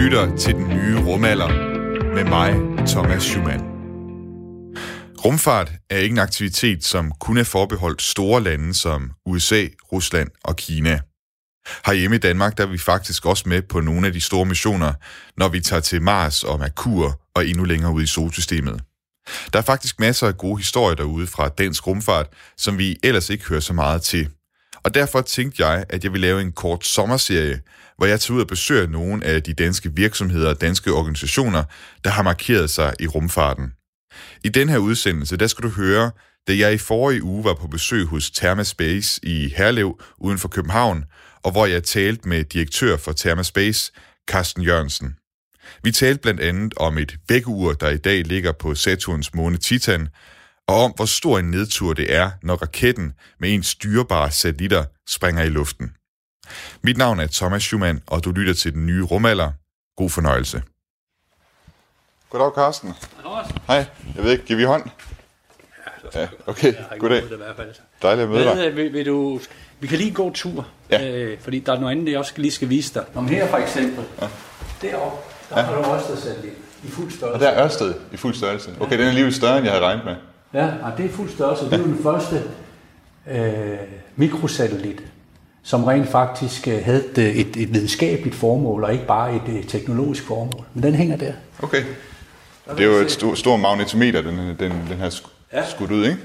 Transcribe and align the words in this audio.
lytter 0.00 0.36
til 0.36 0.54
den 0.54 0.68
nye 0.68 0.98
rumalder 0.98 1.48
med 2.14 2.24
mig, 2.24 2.54
Thomas 2.86 3.22
Schumann. 3.22 3.60
Rumfart 5.24 5.72
er 5.90 5.98
ikke 5.98 6.12
en 6.12 6.18
aktivitet, 6.18 6.84
som 6.84 7.12
kun 7.20 7.36
er 7.36 7.44
forbeholdt 7.44 8.02
store 8.02 8.42
lande 8.42 8.74
som 8.74 9.10
USA, 9.26 9.66
Rusland 9.92 10.28
og 10.44 10.56
Kina. 10.56 11.00
Herhjemme 11.86 12.16
i 12.16 12.18
Danmark 12.18 12.58
der 12.58 12.64
er 12.64 12.68
vi 12.68 12.78
faktisk 12.78 13.26
også 13.26 13.48
med 13.48 13.62
på 13.62 13.80
nogle 13.80 14.06
af 14.06 14.12
de 14.12 14.20
store 14.20 14.46
missioner, 14.46 14.92
når 15.36 15.48
vi 15.48 15.60
tager 15.60 15.80
til 15.80 16.02
Mars 16.02 16.42
og 16.42 16.58
Merkur 16.58 17.20
og 17.34 17.46
endnu 17.46 17.64
længere 17.64 17.92
ud 17.92 18.02
i 18.02 18.06
solsystemet. 18.06 18.80
Der 19.52 19.58
er 19.58 19.62
faktisk 19.62 20.00
masser 20.00 20.26
af 20.26 20.36
gode 20.36 20.58
historier 20.58 20.96
derude 20.96 21.26
fra 21.26 21.48
dansk 21.48 21.86
rumfart, 21.86 22.26
som 22.56 22.78
vi 22.78 22.96
ellers 23.02 23.30
ikke 23.30 23.44
hører 23.48 23.60
så 23.60 23.72
meget 23.72 24.02
til. 24.02 24.28
Og 24.84 24.94
derfor 24.94 25.20
tænkte 25.20 25.66
jeg, 25.66 25.84
at 25.88 26.04
jeg 26.04 26.12
vil 26.12 26.20
lave 26.20 26.40
en 26.40 26.52
kort 26.52 26.84
sommerserie, 26.84 27.60
hvor 27.96 28.06
jeg 28.06 28.20
tager 28.20 28.36
ud 28.36 28.40
og 28.40 28.48
besøger 28.48 28.86
nogle 28.86 29.24
af 29.24 29.42
de 29.42 29.54
danske 29.54 29.92
virksomheder 29.94 30.48
og 30.48 30.60
danske 30.60 30.92
organisationer, 30.92 31.64
der 32.04 32.10
har 32.10 32.22
markeret 32.22 32.70
sig 32.70 32.94
i 33.00 33.06
rumfarten. 33.06 33.72
I 34.44 34.48
den 34.48 34.68
her 34.68 34.78
udsendelse, 34.78 35.36
der 35.36 35.46
skal 35.46 35.62
du 35.62 35.68
høre, 35.68 36.10
da 36.48 36.56
jeg 36.56 36.74
i 36.74 36.78
forrige 36.78 37.22
uge 37.22 37.44
var 37.44 37.54
på 37.54 37.66
besøg 37.66 38.06
hos 38.06 38.30
Thermaspace 38.30 39.20
i 39.22 39.54
Herlev 39.56 40.00
uden 40.18 40.38
for 40.38 40.48
København, 40.48 41.04
og 41.42 41.52
hvor 41.52 41.66
jeg 41.66 41.82
talte 41.82 42.28
med 42.28 42.44
direktør 42.44 42.96
for 42.96 43.12
Thermaspace, 43.12 43.92
Carsten 44.30 44.62
Jørgensen. 44.62 45.16
Vi 45.82 45.92
talte 45.92 46.20
blandt 46.20 46.40
andet 46.40 46.74
om 46.76 46.98
et 46.98 47.16
vækkeur, 47.28 47.72
der 47.72 47.90
i 47.90 47.96
dag 47.96 48.22
ligger 48.22 48.52
på 48.52 48.74
Saturns 48.74 49.34
måne 49.34 49.56
Titan, 49.56 50.08
og 50.68 50.84
om 50.84 50.92
hvor 50.96 51.04
stor 51.04 51.38
en 51.38 51.50
nedtur 51.50 51.92
det 51.92 52.14
er, 52.14 52.30
når 52.42 52.56
raketten 52.56 53.12
med 53.40 53.54
en 53.54 53.62
styrbare 53.62 54.30
satellitter 54.30 54.84
springer 55.08 55.42
i 55.42 55.48
luften. 55.48 55.90
Mit 56.82 56.96
navn 56.96 57.20
er 57.20 57.26
Thomas 57.32 57.62
Schumann, 57.62 58.02
og 58.06 58.24
du 58.24 58.30
lytter 58.30 58.54
til 58.54 58.74
den 58.74 58.86
nye 58.86 59.02
rumalder. 59.02 59.52
God 59.96 60.10
fornøjelse. 60.10 60.62
Goddag, 62.30 62.50
Carsten. 62.54 62.92
Hej. 63.66 63.86
Jeg 64.16 64.24
ved 64.24 64.32
ikke, 64.32 64.44
giver 64.44 64.56
vi 64.56 64.64
hånd? 64.64 64.90
Ja, 66.14 66.28
okay. 66.46 66.74
Goddag. 66.98 67.22
Dejligt 68.02 68.22
at 68.24 68.28
møde 68.28 68.44
dig. 68.44 68.76
Vil, 68.76 68.92
vil 68.92 69.06
du, 69.06 69.40
vi 69.80 69.86
kan 69.86 69.98
lige 69.98 70.10
gå 70.14 70.30
tur, 70.34 70.66
Ja. 70.90 71.10
øh, 71.10 71.40
fordi 71.40 71.58
der 71.58 71.72
er 71.72 71.80
noget 71.80 71.92
andet, 71.96 72.10
jeg 72.12 72.18
også 72.18 72.32
lige 72.36 72.50
skal 72.52 72.68
vise 72.68 72.94
dig. 72.94 73.04
Om 73.14 73.28
her 73.28 73.48
for 73.48 73.56
eksempel, 73.56 74.04
ja. 74.20 74.26
deroppe, 74.82 75.18
der 75.50 75.60
ja. 75.60 75.66
har 75.66 75.74
du 75.74 75.80
også 75.82 76.16
sat 76.22 76.36
i 76.84 76.88
fuld 76.88 77.06
Og 77.06 77.12
størrelse. 77.12 77.44
der 77.44 77.50
er 77.50 77.64
Ørsted 77.64 77.94
i 78.12 78.16
fuld 78.16 78.34
størrelse. 78.34 78.70
Okay, 78.80 78.92
den 78.92 79.00
er 79.04 79.08
alligevel 79.08 79.34
større, 79.34 79.56
end 79.56 79.64
jeg 79.64 79.72
havde 79.72 79.84
regnet 79.86 80.04
med. 80.04 80.16
Ja, 80.54 80.70
og 80.82 80.92
det 80.98 81.04
er 81.06 81.10
fuld 81.10 81.30
størrelse. 81.30 81.64
Det 81.64 81.72
er 81.72 81.78
jo 81.78 81.84
den 81.84 82.02
første 82.02 82.42
øh, 83.30 83.78
mikrosatellit, 84.16 85.02
som 85.64 85.84
rent 85.84 86.08
faktisk 86.08 86.68
øh, 86.68 86.84
havde 86.84 87.04
et, 87.16 87.40
et, 87.40 87.56
et 87.56 87.74
videnskabeligt 87.74 88.36
formål, 88.36 88.84
og 88.84 88.92
ikke 88.92 89.06
bare 89.06 89.34
et, 89.36 89.42
et 89.58 89.68
teknologisk 89.68 90.22
formål. 90.26 90.64
Men 90.74 90.82
den 90.82 90.94
hænger 90.94 91.16
der. 91.16 91.32
Okay. 91.62 91.84
Det 92.70 92.80
er 92.80 92.84
jo 92.84 92.92
et 92.92 93.10
stort 93.10 93.38
stor 93.38 93.56
magnetometer, 93.56 94.22
den, 94.22 94.38
den, 94.38 94.58
den 94.90 94.98
her 94.98 95.10
sk- 95.10 95.28
Ja. 95.52 95.70
skudt 95.70 95.90
ud, 95.90 96.04
ikke? 96.04 96.18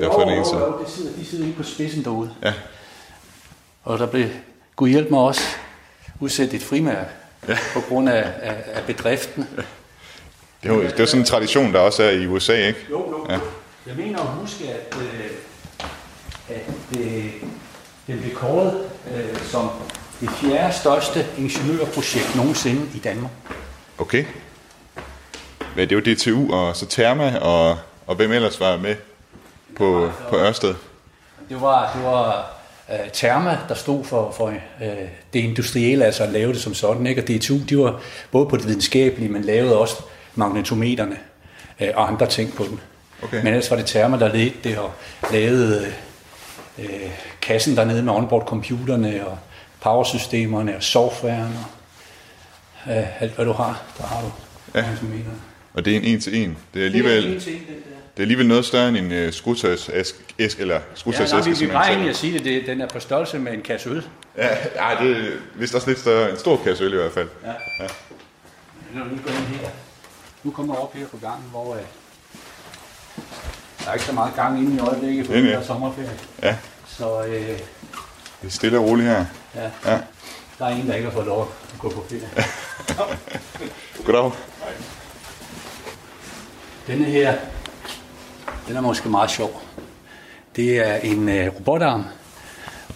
Derfor 0.00 0.20
er 0.20 0.24
den 0.24 0.34
ene 0.34 0.44
side. 0.44 0.60
jo, 0.60 0.78
det 0.84 0.90
sidder, 0.92 1.10
de 1.18 1.24
sidder 1.24 1.44
inde 1.44 1.56
på 1.56 1.62
spidsen 1.62 2.04
derude. 2.04 2.30
Ja. 2.42 2.52
Og 3.84 3.98
der 3.98 4.06
blev, 4.06 4.26
Gud 4.76 4.88
hjælp 4.88 5.10
mig 5.10 5.20
også, 5.20 5.42
udsendt 6.20 6.54
et 6.54 6.62
frimærke 6.62 7.10
ja. 7.48 7.56
på 7.74 7.80
grund 7.88 8.08
af, 8.08 8.30
af, 8.42 8.54
af 8.74 8.82
bedriften. 8.86 9.42
Det 10.62 10.70
er 10.70 10.74
jo 10.74 10.82
det 10.82 10.92
er 10.92 10.96
jo 10.98 11.06
sådan 11.06 11.20
en 11.20 11.26
tradition, 11.26 11.72
der 11.72 11.78
også 11.78 12.02
er 12.02 12.10
i 12.10 12.26
USA, 12.26 12.66
ikke? 12.66 12.86
Jo, 12.90 13.10
jo. 13.10 13.26
Ja. 13.28 13.34
Ja. 13.34 13.40
Jeg 13.86 13.96
mener 13.96 14.18
at 14.18 14.26
huske, 14.26 14.64
at, 14.64 14.96
øh, 15.00 15.30
at 16.48 16.98
øh, 17.00 17.32
den 18.12 18.20
blev 18.20 18.34
kåret 18.34 18.90
øh, 19.14 19.36
som 19.50 19.70
det 20.20 20.30
fjerde 20.30 20.74
største 20.74 21.26
ingeniørprojekt 21.38 22.36
nogensinde 22.36 22.86
i 22.94 22.98
Danmark. 22.98 23.30
Okay. 23.98 24.24
Men 25.76 25.88
det 25.88 25.92
jo 25.94 26.00
DTU 26.00 26.54
og 26.54 26.76
så 26.76 26.86
Therma, 26.86 27.38
og, 27.38 27.78
og 28.06 28.16
hvem 28.16 28.32
ellers 28.32 28.60
var 28.60 28.76
med 28.76 28.96
på, 29.76 30.10
på 30.30 30.36
Ørsted? 30.36 30.74
Det 31.48 31.60
var, 31.60 31.92
det 31.96 32.04
var 32.04 32.52
uh, 32.88 33.10
Therma, 33.12 33.58
der 33.68 33.74
stod 33.74 34.04
for, 34.04 34.30
for 34.30 34.46
uh, 34.46 34.86
det 35.32 35.38
industrielle, 35.38 36.04
altså 36.04 36.22
at 36.22 36.28
lave 36.32 36.52
det 36.52 36.60
som 36.60 36.74
sådan. 36.74 37.06
Ikke? 37.06 37.22
Og 37.22 37.28
DTU, 37.28 37.58
de 37.68 37.78
var 37.78 38.00
både 38.30 38.46
på 38.46 38.56
det 38.56 38.66
videnskabelige, 38.66 39.28
men 39.28 39.44
lavede 39.44 39.78
også 39.78 40.02
magnetometerne 40.34 41.16
uh, 41.80 41.86
og 41.94 42.08
andre 42.08 42.26
ting 42.26 42.54
på 42.54 42.64
dem. 42.64 42.78
Okay. 43.22 43.36
Men 43.36 43.46
ellers 43.46 43.70
var 43.70 43.76
det 43.76 43.86
Therma, 43.86 44.18
der 44.18 44.34
ledte 44.34 44.58
det 44.64 44.78
og 44.78 44.92
lavede 45.32 45.86
uh, 46.78 46.84
kassen 47.42 47.76
dernede 47.76 48.02
med 48.02 48.12
onboard-computerne 48.12 49.26
og 49.26 49.38
powersystemerne 49.80 50.76
og 50.76 50.82
softwaren 50.82 51.58
og 52.86 52.92
uh, 52.96 53.22
alt 53.22 53.34
hvad 53.34 53.44
du 53.44 53.52
har. 53.52 53.82
Der 53.98 54.04
har 54.06 54.20
du 54.20 54.30
Ja. 54.74 54.84
Og 55.74 55.84
det 55.84 55.92
er 55.92 55.96
en 55.96 56.04
en 56.04 56.20
til 56.20 56.36
en. 56.42 56.56
Det 56.74 56.80
er 56.80 56.84
alligevel, 56.86 57.22
Det 57.22 57.30
er 57.30 57.34
en 57.34 57.40
ting, 57.40 57.58
den 57.58 57.66
der. 57.66 57.72
det 58.16 58.16
er 58.18 58.22
alligevel 58.22 58.48
noget 58.48 58.64
større 58.64 58.88
end 58.88 58.96
en 58.96 59.26
uh, 59.26 59.32
skruetøjsæske, 59.32 60.18
eller 60.58 60.74
Ja, 60.74 60.80
skruetøjsæske, 60.94 61.40
nej, 61.50 61.54
vi, 61.58 61.64
vi 61.64 61.66
plejer 61.70 61.88
egentlig 61.88 62.10
at 62.10 62.16
sige 62.16 62.32
det, 62.38 62.44
det, 62.44 62.62
den 62.66 62.80
er 62.80 62.86
på 62.88 63.00
størrelse 63.00 63.38
med 63.38 63.52
en 63.52 63.62
kasse 63.62 63.88
øl. 63.90 64.06
Ja, 64.38 64.48
ja, 64.48 65.04
det 65.04 65.16
er 65.16 65.30
vist 65.54 65.74
også 65.74 65.86
lidt 65.88 65.98
større. 66.00 66.30
En 66.30 66.38
stor 66.38 66.60
kasse 66.64 66.84
øl 66.84 66.92
i 66.92 66.96
hvert 66.96 67.12
fald. 67.12 67.28
Ja. 67.44 67.48
ja. 67.84 67.88
Når 68.94 69.04
vi 69.04 69.16
går 69.24 69.30
ind 69.30 69.60
her. 69.60 69.68
Nu 70.42 70.50
kommer 70.50 70.74
jeg 70.74 70.82
op 70.82 70.94
her 70.94 71.06
på 71.06 71.16
gangen, 71.16 71.44
hvor 71.50 71.74
øh, 71.74 71.80
der 73.84 73.88
er 73.90 73.92
ikke 73.92 74.04
så 74.06 74.12
meget 74.12 74.34
gang 74.36 74.58
inde 74.58 74.76
i 74.76 74.78
øjeblikket, 74.78 75.26
for 75.26 75.32
Ja, 75.32 75.40
det 75.40 75.48
ja. 75.48 75.52
er 75.56 75.62
sommerferie. 75.62 76.10
Ja, 76.42 76.56
Så 76.98 77.24
øh, 77.24 77.48
det 77.48 78.46
er 78.46 78.50
stille 78.50 78.78
og 78.78 78.84
roligt 78.84 79.08
her. 79.08 79.24
ja, 79.54 79.70
Ja. 79.86 79.98
der 80.58 80.64
er 80.66 80.68
en, 80.68 80.86
der 80.88 80.94
ikke 80.94 81.04
har 81.08 81.12
fået 81.14 81.26
lov 81.26 81.52
at 81.72 81.78
gå 81.78 81.90
på 81.90 82.04
ferie. 82.08 82.28
Goddag. 84.06 84.30
Denne 86.86 87.04
her, 87.04 87.34
den 88.68 88.76
er 88.76 88.80
måske 88.80 89.08
meget 89.08 89.30
sjov. 89.30 89.62
Det 90.56 90.78
er 90.88 90.94
en 90.94 91.28
øh, 91.28 91.54
robotarm 91.54 92.04